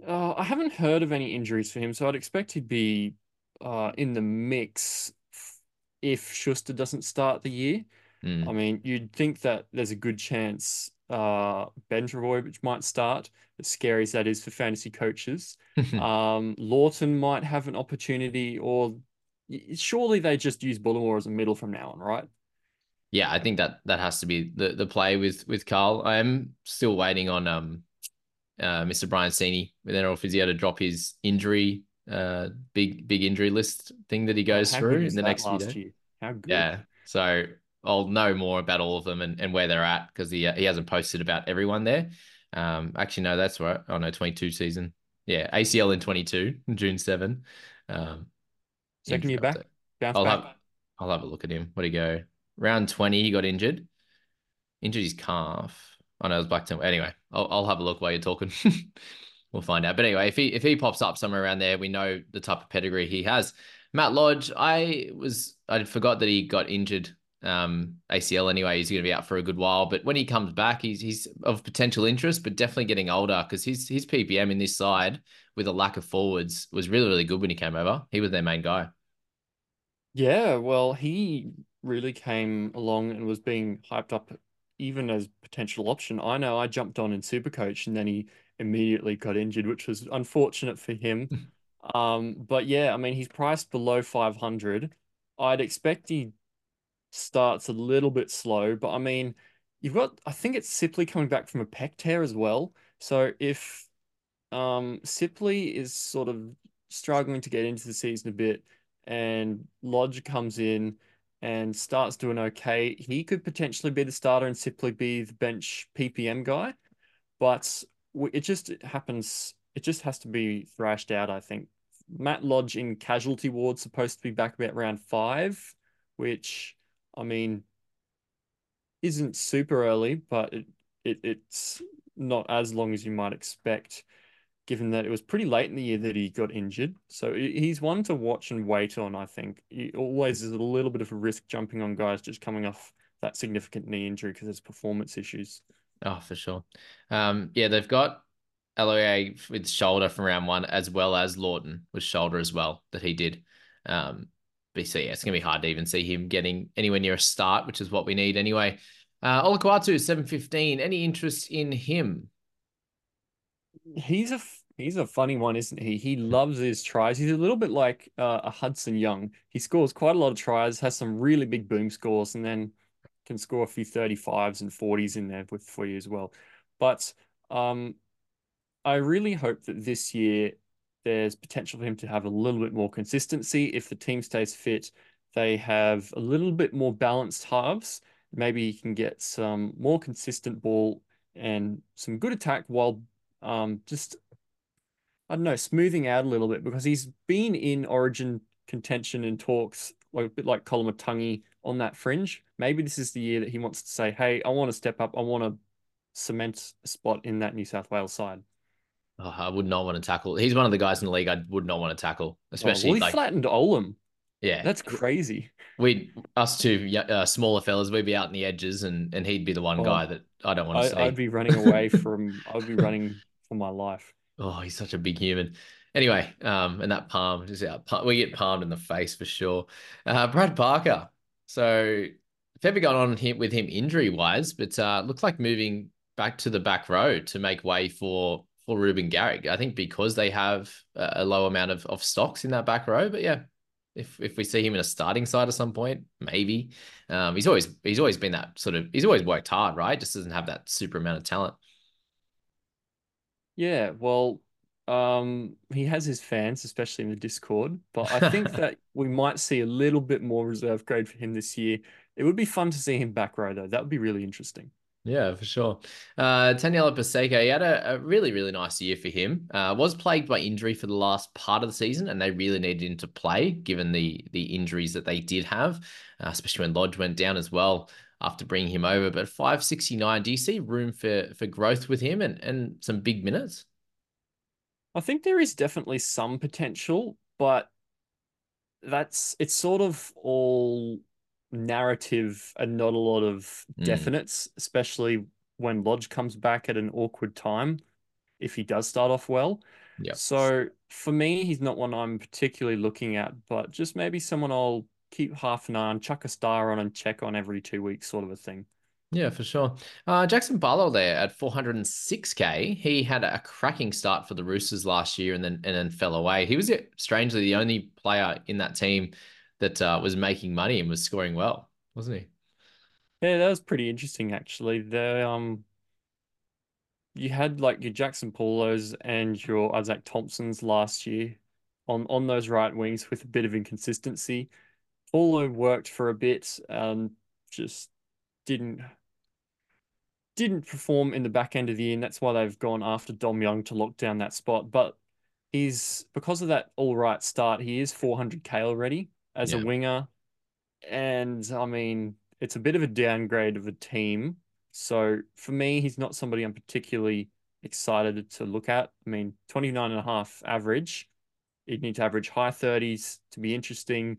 Uh, 0.07 0.35
I 0.37 0.45
haven't 0.45 0.73
heard 0.73 1.02
of 1.02 1.12
any 1.12 1.35
injuries 1.35 1.73
for 1.73 1.80
him, 1.80 1.92
so 1.92 2.09
I'd 2.09 2.14
expect 2.14 2.52
he'd 2.52 2.69
be 2.69 3.14
uh, 3.61 3.92
in 3.97 4.12
the 4.12 4.23
mix 4.23 5.12
if 6.02 6.33
Schuster 6.33 6.73
doesn't 6.73 7.02
start 7.02 7.42
the 7.42 7.50
year. 7.50 7.85
Mm. 8.25 8.49
I 8.49 8.52
mean, 8.52 8.80
you'd 8.85 9.12
think 9.12 9.40
that 9.40 9.66
there's 9.73 9.90
a 9.90 9.97
good 9.97 10.19
chance 10.19 10.90
uh, 11.11 11.66
Ben 11.88 12.07
Trbojevic 12.07 12.62
might 12.62 12.85
start, 12.85 13.30
as 13.59 13.66
scary 13.66 14.04
as 14.04 14.12
that 14.12 14.26
is 14.26 14.42
for 14.42 14.50
fantasy 14.50 14.90
coaches. 14.90 15.57
Um, 15.95 16.54
Lawton 16.59 17.19
might 17.19 17.42
have 17.42 17.66
an 17.66 17.75
opportunity, 17.75 18.59
or 18.59 18.97
surely 19.75 20.21
they 20.21 20.37
just 20.37 20.62
use 20.62 20.78
Bullemor 20.78 21.16
as 21.16 21.26
a 21.26 21.30
middle 21.30 21.54
from 21.54 21.71
now 21.71 21.90
on, 21.90 21.99
right? 21.99 22.25
Yeah, 23.12 23.30
I 23.33 23.38
think 23.38 23.57
that 23.57 23.80
that 23.87 23.99
has 23.99 24.21
to 24.21 24.26
be 24.26 24.52
the 24.54 24.69
the 24.75 24.87
play 24.87 25.16
with 25.16 25.49
with 25.49 25.66
Carl. 25.66 26.02
I 26.04 26.19
am 26.19 26.54
still 26.64 26.97
waiting 26.97 27.28
on 27.28 27.49
um 27.49 27.83
uh 28.61 28.85
Mr. 28.85 29.09
Brian 29.09 29.31
Sini 29.31 29.73
with 29.85 29.95
NRL 29.95 30.19
Physio 30.19 30.47
to 30.47 30.55
drop 30.55 30.79
his 30.79 31.14
injury 31.23 31.83
uh 32.11 32.49
big 32.75 33.07
big 33.09 33.23
injury 33.25 33.50
list 33.50 33.93
thing 34.09 34.26
that 34.26 34.37
he 34.37 34.45
goes 34.45 34.73
How 34.73 34.79
through 34.81 35.02
in 35.02 35.14
the 35.14 35.23
next 35.23 35.45
few 35.45 35.59
days. 35.59 35.75
year? 35.75 35.90
How 36.21 36.33
good? 36.33 36.50
Yeah. 36.50 36.79
So 37.05 37.45
I'll 37.85 38.09
know 38.09 38.35
more 38.35 38.59
about 38.59 38.81
all 38.81 38.99
of 38.99 39.05
them 39.05 39.23
and, 39.23 39.40
and 39.40 39.52
where 39.52 39.67
they're 39.69 39.85
at 39.85 40.09
because 40.09 40.31
he 40.31 40.50
he 40.52 40.64
hasn't 40.64 40.87
posted 40.87 41.21
about 41.21 41.49
everyone 41.49 41.85
there. 41.85 42.11
Um, 42.52 42.93
actually, 42.97 43.25
no, 43.25 43.37
that's 43.37 43.61
right. 43.61 43.81
Oh 43.88 43.99
no, 43.99 44.11
22 44.11 44.50
season. 44.50 44.93
Yeah, 45.26 45.49
ACL 45.57 45.93
in 45.95 46.00
22, 46.00 46.57
June 46.75 46.99
7. 46.99 47.45
Um, 47.88 48.26
Second 49.05 49.31
year 49.31 49.38
back, 49.38 49.57
bounce 50.00 50.17
I'll 50.17 50.25
back. 50.25 50.45
have 50.45 50.55
I'll 50.99 51.11
have 51.11 51.23
a 51.23 51.26
look 51.26 51.45
at 51.45 51.50
him. 51.50 51.71
What 51.75 51.83
would 51.83 51.85
he 51.87 51.90
go? 51.90 52.23
Round 52.59 52.88
20, 52.88 53.23
he 53.23 53.31
got 53.31 53.45
injured. 53.45 53.87
Injured 54.83 55.02
his 55.02 55.14
calf. 55.14 55.97
Oh 56.21 56.29
no, 56.29 56.35
it 56.35 56.38
was 56.38 56.47
Blackton. 56.49 56.83
Anyway, 56.83 57.12
I'll, 57.33 57.49
I'll 57.51 57.67
have 57.67 57.81
a 57.81 57.83
look 57.83 58.01
while 58.01 58.13
you're 58.13 58.21
talking. 58.21 58.53
we'll 59.53 59.63
find 59.63 59.85
out. 59.85 59.97
But 59.97 60.05
anyway, 60.05 60.29
if 60.29 60.37
he 60.37 60.49
if 60.49 60.63
he 60.63 60.77
pops 60.77 61.03
up 61.03 61.19
somewhere 61.19 61.43
around 61.43 61.59
there, 61.59 61.79
we 61.79 61.89
know 61.89 62.23
the 62.33 62.41
type 62.41 62.63
of 62.63 62.69
pedigree 62.69 63.07
he 63.07 63.23
has. 63.25 63.53
Matt 63.93 64.13
Lodge, 64.13 64.53
I 64.57 65.11
was 65.15 65.57
I 65.69 65.85
forgot 65.85 66.21
that 66.21 66.29
he 66.29 66.47
got 66.47 66.71
injured 66.71 67.11
um, 67.43 67.97
ACL 68.11 68.51
anyway. 68.51 68.79
He's 68.79 68.91
going 68.91 69.03
to 69.03 69.09
be 69.09 69.13
out 69.13 69.27
for 69.27 69.39
a 69.39 69.43
good 69.43 69.57
while, 69.57 69.87
but 69.87 70.05
when 70.05 70.17
he 70.17 70.25
comes 70.25 70.53
back, 70.53 70.83
he's 70.83 71.01
he's 71.01 71.27
of 71.43 71.65
potential 71.65 72.05
interest, 72.05 72.43
but 72.43 72.57
definitely 72.57 72.85
getting 72.85 73.11
older 73.11 73.45
because 73.49 73.65
his 73.65 73.89
his 73.89 74.07
PPM 74.07 74.51
in 74.51 74.59
this 74.59 74.77
side 74.77 75.21
with 75.57 75.67
a 75.67 75.73
lack 75.73 75.97
of 75.97 76.05
forwards 76.05 76.69
was 76.73 76.89
really 76.89 77.09
really 77.09 77.25
good 77.25 77.41
when 77.41 77.51
he 77.51 77.57
came 77.57 77.77
over. 77.77 78.03
He 78.11 78.21
was 78.21 78.31
their 78.31 78.43
main 78.43 78.63
guy. 78.63 78.89
Yeah, 80.13 80.57
well, 80.57 80.93
he 80.93 81.53
really 81.83 82.13
came 82.13 82.73
along 82.75 83.11
and 83.13 83.27
was 83.27 83.39
being 83.39 83.79
hyped 83.91 84.13
up 84.13 84.33
even 84.81 85.11
as 85.11 85.29
potential 85.43 85.89
option. 85.89 86.21
I 86.21 86.39
know 86.39 86.59
I 86.59 86.67
jumped 86.67 86.99
on 86.99 87.13
in 87.13 87.21
Supercoach 87.21 87.87
and 87.87 87.97
then 87.97 88.07
he 88.07 88.27
immediately 88.59 89.17
got 89.17 89.37
injured, 89.37 89.67
which 89.67 89.87
was 89.87 90.09
unfortunate 90.11 90.79
for 90.79 90.93
him. 90.93 91.49
um, 91.95 92.37
but 92.39 92.67
yeah, 92.67 92.93
I 92.93 92.97
mean, 92.97 93.15
he's 93.15 93.29
priced 93.29 93.71
below 93.71 94.03
500. 94.03 94.95
I'd 95.39 95.61
expect 95.61 96.09
he 96.09 96.33
starts 97.11 97.69
a 97.69 97.73
little 97.73 98.11
bit 98.11 98.31
slow, 98.31 98.77
but 98.77 98.91
I 98.91 98.99
mean, 98.99 99.35
you've 99.81 99.95
got, 99.95 100.21
I 100.27 100.33
think 100.33 100.57
it's 100.57 100.71
Sipley 100.71 101.07
coming 101.07 101.29
back 101.29 101.49
from 101.49 101.61
a 101.61 101.67
pec 101.67 101.97
tear 101.97 102.23
as 102.23 102.35
well. 102.35 102.73
So 102.99 103.33
if 103.39 103.87
um, 104.53 105.01
Sipley 105.05 105.75
is 105.75 105.95
sort 105.95 106.29
of 106.29 106.43
struggling 106.89 107.41
to 107.41 107.51
get 107.51 107.65
into 107.65 107.87
the 107.87 107.95
season 107.95 108.29
a 108.31 108.33
bit, 108.33 108.63
and 109.07 109.67
Lodge 109.83 110.23
comes 110.25 110.59
in 110.59 110.97
and 111.43 111.75
starts 111.75 112.17
doing 112.17 112.39
okay, 112.39 112.95
he 112.99 113.25
could 113.25 113.45
potentially 113.45 113.91
be 113.91 114.03
the 114.03 114.13
starter 114.13 114.47
and 114.47 114.57
simply 114.57 114.91
be 114.91 115.23
the 115.23 115.33
bench 115.35 115.89
PPM 115.97 116.45
guy. 116.45 116.75
But 117.39 117.83
it 118.33 118.41
just 118.41 118.71
happens, 118.83 119.55
it 119.75 119.83
just 119.83 120.03
has 120.03 120.19
to 120.21 120.29
be 120.29 120.67
thrashed 120.77 121.11
out, 121.11 121.31
I 121.31 121.41
think. 121.41 121.69
Matt 122.09 122.45
Lodge 122.45 122.77
in 122.77 122.97
casualty 122.97 123.49
ward 123.49 123.79
supposed 123.79 124.19
to 124.19 124.23
be 124.23 124.33
back 124.33 124.55
about 124.55 124.75
round 124.75 125.01
five, 125.01 125.75
which 126.17 126.77
I 127.17 127.23
mean 127.23 127.63
isn't 129.01 129.37
super 129.37 129.87
early, 129.87 130.17
but 130.17 130.53
it, 130.53 130.67
it 131.05 131.21
it's 131.23 131.81
not 132.17 132.47
as 132.51 132.75
long 132.75 132.93
as 132.93 133.05
you 133.05 133.13
might 133.13 133.33
expect 133.33 134.05
given 134.71 134.91
that 134.91 135.05
it 135.05 135.11
was 135.11 135.21
pretty 135.21 135.45
late 135.45 135.69
in 135.69 135.75
the 135.75 135.83
year 135.83 135.99
that 135.99 136.15
he 136.15 136.29
got 136.29 136.53
injured. 136.53 136.95
So 137.09 137.35
he's 137.35 137.83
one 137.83 138.05
to 138.05 138.15
watch 138.15 138.53
and 138.53 138.65
wait 138.65 138.99
on, 138.99 139.17
I 139.17 139.27
think. 139.27 139.65
He 139.69 139.91
always 139.97 140.45
is 140.45 140.53
a 140.53 140.57
little 140.57 140.93
bit 140.93 141.03
of 141.03 141.11
a 141.11 141.17
risk 141.17 141.49
jumping 141.49 141.83
on 141.83 141.97
guys 141.97 142.23
just 142.23 142.41
coming 142.41 142.67
off 142.67 142.93
that 143.21 143.37
significant 143.37 143.89
knee 143.89 144.07
injury 144.07 144.31
because 144.31 144.47
there's 144.47 144.61
performance 144.61 145.19
issues. 145.19 145.62
Oh, 146.07 146.21
for 146.21 146.37
sure. 146.37 146.62
Um, 147.11 147.50
yeah, 147.53 147.67
they've 147.67 147.89
got 147.89 148.23
LOA 148.79 149.31
with 149.50 149.69
shoulder 149.69 150.09
from 150.09 150.27
round 150.27 150.47
one, 150.47 150.65
as 150.65 150.89
well 150.89 151.17
as 151.17 151.37
Lawton 151.37 151.89
with 151.93 152.05
shoulder 152.05 152.39
as 152.39 152.53
well 152.53 152.85
that 152.93 153.03
he 153.03 153.12
did. 153.12 153.43
Um, 153.87 154.29
but 154.73 154.87
so 154.87 155.00
yeah, 155.00 155.11
it's 155.11 155.25
gonna 155.25 155.37
be 155.37 155.41
hard 155.41 155.62
to 155.62 155.69
even 155.69 155.85
see 155.85 156.05
him 156.05 156.29
getting 156.29 156.69
anywhere 156.77 157.00
near 157.00 157.15
a 157.15 157.19
start, 157.19 157.67
which 157.67 157.81
is 157.81 157.91
what 157.91 158.07
we 158.07 158.15
need 158.15 158.37
anyway. 158.37 158.79
Uh, 159.21 159.43
Olakau'atu, 159.43 160.00
seven 160.00 160.27
fifteen. 160.27 160.79
Any 160.79 161.05
interest 161.05 161.50
in 161.50 161.73
him? 161.73 162.29
He's 163.97 164.31
a 164.31 164.41
He's 164.81 164.97
a 164.97 165.07
funny 165.07 165.37
one, 165.37 165.57
isn't 165.57 165.81
he? 165.81 165.97
He 165.97 166.17
loves 166.17 166.59
his 166.59 166.83
tries. 166.83 167.19
He's 167.19 167.33
a 167.33 167.37
little 167.37 167.57
bit 167.57 167.71
like 167.71 168.11
uh, 168.19 168.41
a 168.45 168.51
Hudson 168.51 168.97
Young. 168.97 169.31
He 169.49 169.59
scores 169.59 169.93
quite 169.93 170.17
a 170.17 170.19
lot 170.19 170.33
of 170.33 170.39
tries, 170.39 170.81
has 170.81 170.97
some 170.97 171.19
really 171.19 171.47
big 171.47 171.69
boom 171.69 171.91
scores, 171.91 172.35
and 172.35 172.45
then 172.45 172.73
can 173.27 173.39
score 173.39 173.65
a 173.65 173.67
few 173.67 173.85
35s 173.85 174.61
and 174.61 174.71
40s 174.71 175.17
in 175.17 175.29
there 175.29 175.45
with 175.51 175.63
for 175.63 175.87
you 175.87 175.97
as 175.97 176.09
well. 176.09 176.33
But 176.79 177.13
um, 177.51 177.95
I 178.85 178.95
really 178.95 179.35
hope 179.35 179.63
that 179.65 179.85
this 179.85 180.15
year 180.15 180.53
there's 181.05 181.35
potential 181.35 181.79
for 181.79 181.87
him 181.87 181.97
to 181.97 182.07
have 182.09 182.25
a 182.25 182.31
little 182.31 182.61
bit 182.61 182.73
more 182.73 182.91
consistency. 182.91 183.67
If 183.67 183.89
the 183.89 183.95
team 183.95 184.23
stays 184.23 184.55
fit, 184.55 184.91
they 185.35 185.57
have 185.59 186.13
a 186.17 186.21
little 186.21 186.53
bit 186.53 186.75
more 186.75 186.93
balanced 186.93 187.45
halves. 187.45 188.01
Maybe 188.35 188.71
he 188.71 188.79
can 188.79 188.95
get 188.95 189.21
some 189.23 189.75
more 189.79 189.99
consistent 189.99 190.61
ball 190.61 191.03
and 191.35 191.83
some 191.95 192.19
good 192.19 192.33
attack 192.33 192.65
while 192.69 193.01
um, 193.43 193.81
just 193.87 194.17
I 195.31 195.37
don't 195.37 195.45
know, 195.45 195.55
smoothing 195.55 196.09
out 196.09 196.25
a 196.25 196.29
little 196.29 196.49
bit 196.49 196.65
because 196.65 196.83
he's 196.83 197.09
been 197.29 197.55
in 197.55 197.87
Origin 197.87 198.41
contention 198.67 199.23
and 199.23 199.39
talks 199.39 199.93
like 200.13 200.27
a 200.27 200.29
bit 200.29 200.45
like 200.45 200.65
Koloamatangi 200.65 201.43
on 201.63 201.79
that 201.79 201.97
fringe. 201.97 202.43
Maybe 202.59 202.83
this 202.83 202.99
is 202.99 203.13
the 203.13 203.21
year 203.21 203.39
that 203.39 203.49
he 203.49 203.61
wants 203.61 203.81
to 203.83 203.89
say, 203.89 204.11
"Hey, 204.11 204.43
I 204.45 204.49
want 204.49 204.71
to 204.71 204.77
step 204.77 205.01
up. 205.01 205.17
I 205.17 205.21
want 205.21 205.45
to 205.45 205.57
cement 206.15 206.75
a 206.85 206.89
spot 206.89 207.21
in 207.25 207.39
that 207.39 207.55
New 207.55 207.65
South 207.65 207.89
Wales 207.93 208.13
side." 208.13 208.43
Oh, 209.21 209.33
I 209.37 209.49
would 209.49 209.67
not 209.67 209.85
want 209.85 209.97
to 209.97 210.01
tackle. 210.01 210.35
He's 210.35 210.55
one 210.55 210.65
of 210.65 210.73
the 210.73 210.79
guys 210.79 211.01
in 211.01 211.07
the 211.07 211.13
league 211.13 211.29
I 211.29 211.43
would 211.49 211.65
not 211.65 211.79
want 211.79 211.97
to 211.97 212.01
tackle, 212.01 212.37
especially. 212.51 212.89
Oh, 212.89 212.93
well, 212.93 212.97
he 212.97 213.01
like, 213.03 213.13
flattened 213.13 213.45
Olam. 213.45 213.95
Yeah, 214.41 214.63
that's 214.65 214.83
crazy. 214.83 215.51
We 215.79 216.13
us 216.37 216.59
two 216.59 216.91
uh, 217.09 217.25
smaller 217.25 217.61
fellas, 217.61 217.91
we'd 217.91 218.05
be 218.05 218.17
out 218.17 218.27
in 218.27 218.33
the 218.33 218.45
edges, 218.45 218.83
and 218.83 219.15
and 219.15 219.25
he'd 219.25 219.45
be 219.45 219.53
the 219.53 219.63
one 219.63 219.79
oh, 219.79 219.85
guy 219.85 220.07
that 220.07 220.23
I 220.45 220.55
don't 220.55 220.67
want 220.67 220.81
to 220.81 220.87
I, 220.87 220.89
see. 220.89 220.97
I'd 220.97 221.15
be 221.15 221.29
running 221.29 221.55
away 221.55 221.89
from. 221.89 222.43
I'd 222.53 222.67
be 222.67 222.75
running 222.75 223.15
for 223.49 223.55
my 223.55 223.69
life. 223.69 224.13
Oh, 224.41 224.61
he's 224.61 224.77
such 224.77 224.95
a 224.95 224.99
big 224.99 225.19
human. 225.19 225.55
Anyway, 225.95 226.33
um, 226.43 226.81
and 226.81 226.91
that 226.91 227.09
palm 227.09 227.43
is 227.43 227.63
out. 227.63 227.85
We 228.07 228.17
get 228.17 228.33
palmed 228.33 228.63
in 228.63 228.69
the 228.69 228.77
face 228.77 229.15
for 229.15 229.25
sure. 229.25 229.67
Uh, 230.07 230.27
Brad 230.29 230.57
Parker. 230.57 231.09
So 231.47 232.07
fair 232.63 232.73
bit 232.73 232.81
going 232.81 232.97
on 232.97 233.17
here 233.17 233.37
with 233.37 233.53
him 233.53 233.67
injury 233.69 234.11
wise, 234.11 234.53
but 234.53 234.79
uh, 234.79 235.03
looks 235.05 235.23
like 235.23 235.41
moving 235.41 235.91
back 236.17 236.39
to 236.39 236.51
the 236.51 236.61
back 236.61 236.89
row 236.89 237.21
to 237.21 237.39
make 237.39 237.65
way 237.65 237.89
for 237.89 238.45
for 238.67 238.79
Reuben 238.79 239.09
Garrick. 239.09 239.47
I 239.47 239.57
think 239.57 239.75
because 239.75 240.15
they 240.15 240.31
have 240.31 240.73
a 240.95 241.25
low 241.25 241.47
amount 241.47 241.71
of, 241.71 241.85
of 241.87 242.03
stocks 242.03 242.45
in 242.45 242.53
that 242.53 242.67
back 242.67 242.87
row. 242.87 243.09
But 243.09 243.23
yeah, 243.23 243.41
if 243.95 244.21
if 244.21 244.37
we 244.37 244.45
see 244.45 244.65
him 244.65 244.75
in 244.75 244.81
a 244.81 244.85
starting 244.85 245.27
side 245.27 245.49
at 245.49 245.55
some 245.55 245.73
point, 245.73 246.05
maybe. 246.21 246.71
Um, 247.09 247.35
he's 247.35 247.47
always 247.47 247.69
he's 247.83 247.99
always 247.99 248.17
been 248.17 248.33
that 248.33 248.59
sort 248.59 248.77
of 248.77 248.89
he's 248.93 249.05
always 249.05 249.25
worked 249.25 249.49
hard, 249.49 249.77
right? 249.77 249.99
Just 249.99 250.15
doesn't 250.15 250.31
have 250.31 250.47
that 250.47 250.69
super 250.69 250.99
amount 250.99 251.19
of 251.19 251.25
talent. 251.25 251.55
Yeah, 253.61 253.90
well, 253.99 254.40
um, 254.88 255.57
he 255.75 255.85
has 255.85 256.07
his 256.07 256.19
fans, 256.23 256.64
especially 256.64 257.05
in 257.05 257.11
the 257.11 257.17
Discord, 257.17 257.79
but 257.93 258.11
I 258.11 258.31
think 258.31 258.50
that 258.52 258.79
we 258.95 259.07
might 259.07 259.38
see 259.38 259.61
a 259.61 259.67
little 259.67 260.00
bit 260.00 260.23
more 260.23 260.47
reserve 260.47 260.87
grade 260.87 261.07
for 261.07 261.19
him 261.19 261.35
this 261.35 261.59
year. 261.59 261.76
It 262.17 262.25
would 262.25 262.37
be 262.37 262.47
fun 262.47 262.71
to 262.71 262.79
see 262.79 262.97
him 262.97 263.12
back 263.12 263.37
row 263.37 263.52
though. 263.52 263.67
That 263.67 263.83
would 263.83 263.90
be 263.90 263.99
really 263.99 264.25
interesting. 264.25 264.71
Yeah, 265.05 265.35
for 265.35 265.45
sure. 265.45 265.81
Uh, 266.17 266.55
Taniela 266.55 266.97
Paseka, 266.97 267.43
he 267.43 267.49
had 267.49 267.61
a, 267.61 267.97
a, 267.97 267.99
really, 267.99 268.33
really 268.33 268.50
nice 268.50 268.81
year 268.81 268.97
for 268.97 269.09
him. 269.09 269.49
Uh, 269.52 269.75
was 269.76 269.95
plagued 269.95 270.29
by 270.29 270.38
injury 270.38 270.73
for 270.73 270.87
the 270.87 270.95
last 270.95 271.33
part 271.35 271.62
of 271.62 271.69
the 271.69 271.75
season, 271.75 272.09
and 272.09 272.21
they 272.21 272.31
really 272.31 272.59
needed 272.59 272.90
him 272.90 272.97
to 272.99 273.09
play 273.09 273.50
given 273.50 273.93
the 273.93 274.25
the 274.33 274.43
injuries 274.43 274.95
that 274.95 275.05
they 275.05 275.21
did 275.21 275.45
have, 275.45 275.76
uh, 276.21 276.29
especially 276.29 276.64
when 276.64 276.73
Lodge 276.73 276.97
went 276.97 277.19
down 277.19 277.37
as 277.37 277.52
well 277.52 277.90
after 278.21 278.45
bringing 278.45 278.71
him 278.71 278.85
over. 278.85 279.11
But 279.11 279.29
569, 279.29 280.23
do 280.23 280.31
you 280.31 280.37
see 280.37 280.61
room 280.61 280.93
for 280.93 281.29
for 281.35 281.47
growth 281.47 281.89
with 281.89 282.00
him 282.00 282.23
and, 282.23 282.43
and 282.43 282.77
some 282.81 283.00
big 283.00 283.25
minutes? 283.25 283.65
I 284.95 285.00
think 285.00 285.23
there 285.23 285.41
is 285.41 285.55
definitely 285.55 285.99
some 285.99 286.39
potential, 286.39 287.17
but 287.39 287.69
that's 288.83 289.37
it's 289.39 289.55
sort 289.55 289.81
of 289.81 290.12
all 290.17 290.99
narrative 291.53 292.53
and 292.59 292.77
not 292.77 292.95
a 292.95 292.99
lot 292.99 293.23
of 293.23 293.65
mm. 293.79 293.85
definites, 293.85 294.49
especially 294.57 295.25
when 295.57 295.85
Lodge 295.85 296.09
comes 296.09 296.37
back 296.37 296.69
at 296.69 296.77
an 296.77 296.91
awkward 296.95 297.37
time 297.37 297.79
if 298.39 298.55
he 298.55 298.62
does 298.62 298.89
start 298.89 299.11
off 299.11 299.29
well. 299.29 299.61
Yeah. 300.00 300.15
So 300.15 300.67
for 300.89 301.12
me, 301.12 301.45
he's 301.45 301.61
not 301.61 301.77
one 301.77 301.93
I'm 301.93 302.19
particularly 302.19 302.79
looking 302.79 303.17
at, 303.17 303.35
but 303.49 303.71
just 303.71 303.95
maybe 303.95 304.19
someone 304.19 304.50
I'll 304.50 304.87
keep 305.11 305.35
half 305.35 305.69
an 305.69 305.76
eye 305.76 305.88
on, 305.88 306.00
chuck 306.00 306.25
a 306.25 306.29
star 306.29 306.73
on, 306.73 306.79
and 306.79 306.95
check 306.95 307.23
on 307.23 307.37
every 307.37 307.61
two 307.61 307.83
weeks, 307.83 308.09
sort 308.09 308.25
of 308.25 308.31
a 308.31 308.37
thing. 308.37 308.67
Yeah, 309.12 309.31
for 309.31 309.43
sure. 309.43 309.75
Uh, 310.07 310.26
Jackson 310.26 310.59
Barlow 310.59 310.88
there 310.88 311.17
at 311.17 311.37
406k. 311.37 312.76
He 312.76 313.02
had 313.02 313.25
a 313.25 313.40
cracking 313.40 313.93
start 313.93 314.29
for 314.29 314.35
the 314.35 314.45
Roosters 314.45 314.87
last 314.87 315.19
year, 315.19 315.35
and 315.35 315.43
then 315.43 315.61
and 315.64 315.75
then 315.75 315.90
fell 315.90 316.14
away. 316.14 316.47
He 316.47 316.57
was 316.57 316.71
strangely 316.97 317.40
the 317.40 317.57
only 317.57 317.90
player 317.97 318.38
in 318.47 318.59
that 318.59 318.76
team 318.76 319.11
that 319.59 319.83
uh, 319.83 319.99
was 320.02 320.17
making 320.17 320.55
money 320.55 320.81
and 320.81 320.88
was 320.88 321.02
scoring 321.02 321.35
well, 321.35 321.69
wasn't 321.95 322.19
he? 322.19 322.29
Yeah, 323.21 323.38
that 323.38 323.49
was 323.49 323.61
pretty 323.61 323.90
interesting 323.90 324.33
actually. 324.33 324.81
The 324.81 325.26
um, 325.26 325.64
you 327.14 327.31
had 327.31 327.61
like 327.61 327.83
your 327.83 327.93
Jackson 327.93 328.33
Paulos 328.33 328.95
and 329.00 329.43
your 329.45 329.75
Isaac 329.75 330.05
Thompsons 330.05 330.62
last 330.62 331.07
year 331.07 331.35
on 331.88 332.07
on 332.09 332.26
those 332.26 332.49
right 332.49 332.75
wings 332.75 333.11
with 333.11 333.25
a 333.25 333.29
bit 333.29 333.45
of 333.45 333.55
inconsistency. 333.55 334.49
Paulo 335.12 335.49
worked 335.49 335.88
for 335.88 336.09
a 336.09 336.14
bit, 336.14 336.59
um, 336.69 337.12
just 337.50 337.90
didn't 338.47 338.83
didn't 340.37 340.67
perform 340.67 341.12
in 341.12 341.23
the 341.23 341.29
back 341.29 341.55
end 341.57 341.69
of 341.69 341.76
the 341.76 341.83
year, 341.83 341.95
and 341.95 342.02
that's 342.02 342.21
why 342.21 342.33
they've 342.33 342.59
gone 342.59 342.83
after 342.83 343.12
Dom 343.12 343.43
Young 343.43 343.62
to 343.64 343.75
lock 343.75 343.97
down 343.97 344.19
that 344.19 344.33
spot. 344.33 344.71
But 344.71 344.97
he's 345.52 346.07
because 346.14 346.40
of 346.43 346.49
that 346.49 346.71
all 346.76 346.97
right 346.97 347.23
start, 347.23 347.61
he 347.61 347.81
is 347.81 347.93
400k 347.93 348.62
already 348.62 349.11
as 349.35 349.52
Yeah. 349.52 349.61
a 349.61 349.64
winger, 349.64 350.09
and 350.88 351.50
I 351.52 351.67
mean 351.67 352.17
it's 352.40 352.57
a 352.57 352.61
bit 352.61 352.76
of 352.76 352.83
a 352.83 352.87
downgrade 352.87 353.57
of 353.57 353.67
a 353.67 353.73
team. 353.73 354.37
So 354.73 355.19
for 355.35 355.52
me, 355.52 355.81
he's 355.81 355.99
not 355.99 356.14
somebody 356.14 356.43
I'm 356.43 356.55
particularly 356.55 357.29
excited 357.62 358.31
to 358.31 358.45
look 358.45 358.69
at. 358.69 358.93
I 359.07 359.11
mean, 359.11 359.35
29 359.49 359.90
and 359.90 360.00
a 360.00 360.02
half 360.02 360.43
average. 360.47 361.09
You'd 361.67 361.83
need 361.83 361.97
to 361.97 362.05
average 362.05 362.31
high 362.31 362.50
30s 362.50 363.21
to 363.33 363.40
be 363.40 363.55
interesting, 363.55 364.19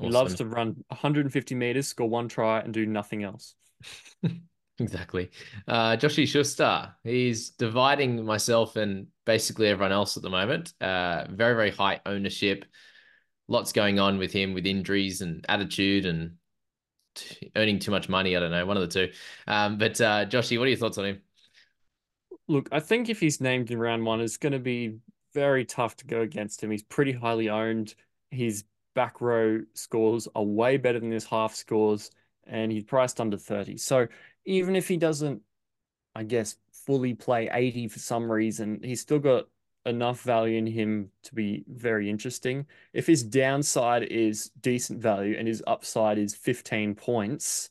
He 0.00 0.08
loves 0.08 0.34
to 0.36 0.46
run 0.46 0.84
150 0.88 1.54
meters, 1.54 1.88
score 1.88 2.08
one 2.08 2.28
try, 2.28 2.60
and 2.60 2.72
do 2.72 2.86
nothing 2.86 3.22
else. 3.24 3.54
Exactly. 4.78 5.30
Uh, 5.66 5.96
Joshy 5.96 6.28
Schuster, 6.28 6.94
he's 7.02 7.50
dividing 7.50 8.24
myself 8.24 8.76
and 8.76 9.06
basically 9.24 9.68
everyone 9.68 9.92
else 9.92 10.16
at 10.16 10.22
the 10.22 10.28
moment. 10.28 10.74
Uh, 10.80 11.24
very, 11.30 11.54
very 11.54 11.70
high 11.70 12.00
ownership. 12.04 12.64
Lots 13.48 13.72
going 13.72 13.98
on 13.98 14.18
with 14.18 14.32
him 14.32 14.52
with 14.52 14.66
injuries 14.66 15.22
and 15.22 15.44
attitude 15.48 16.04
and 16.04 16.32
t- 17.14 17.50
earning 17.56 17.78
too 17.78 17.90
much 17.90 18.08
money. 18.08 18.36
I 18.36 18.40
don't 18.40 18.50
know, 18.50 18.66
one 18.66 18.76
of 18.76 18.82
the 18.82 19.06
two. 19.06 19.12
Um, 19.46 19.78
but 19.78 19.98
uh, 20.00 20.26
Joshy, 20.26 20.58
what 20.58 20.66
are 20.66 20.70
your 20.70 20.78
thoughts 20.78 20.98
on 20.98 21.06
him? 21.06 21.22
Look, 22.46 22.68
I 22.70 22.80
think 22.80 23.08
if 23.08 23.18
he's 23.18 23.40
named 23.40 23.70
in 23.70 23.78
round 23.78 24.04
one, 24.04 24.20
it's 24.20 24.36
going 24.36 24.52
to 24.52 24.58
be 24.58 24.98
very 25.32 25.64
tough 25.64 25.96
to 25.96 26.06
go 26.06 26.20
against 26.20 26.62
him. 26.62 26.70
He's 26.70 26.82
pretty 26.82 27.12
highly 27.12 27.48
owned. 27.48 27.94
His 28.30 28.64
back 28.96 29.20
row 29.20 29.60
scores 29.74 30.26
are 30.34 30.42
way 30.42 30.78
better 30.78 30.98
than 30.98 31.12
his 31.12 31.26
half 31.26 31.54
scores, 31.54 32.10
and 32.48 32.72
he's 32.72 32.82
priced 32.82 33.20
under 33.20 33.36
30. 33.36 33.76
So 33.76 34.08
even 34.46 34.74
if 34.74 34.88
he 34.88 34.96
doesn't, 34.96 35.42
I 36.14 36.24
guess, 36.24 36.56
fully 36.72 37.14
play 37.14 37.48
80 37.52 37.88
for 37.88 37.98
some 38.00 38.32
reason, 38.32 38.80
he's 38.82 39.02
still 39.02 39.18
got 39.18 39.44
enough 39.84 40.22
value 40.22 40.56
in 40.56 40.66
him 40.66 41.10
to 41.24 41.34
be 41.34 41.64
very 41.68 42.08
interesting. 42.10 42.66
If 42.92 43.06
his 43.06 43.22
downside 43.22 44.04
is 44.04 44.50
decent 44.60 45.00
value 45.00 45.36
and 45.38 45.46
his 45.46 45.62
upside 45.66 46.18
is 46.18 46.34
15 46.34 46.94
points, 46.94 47.70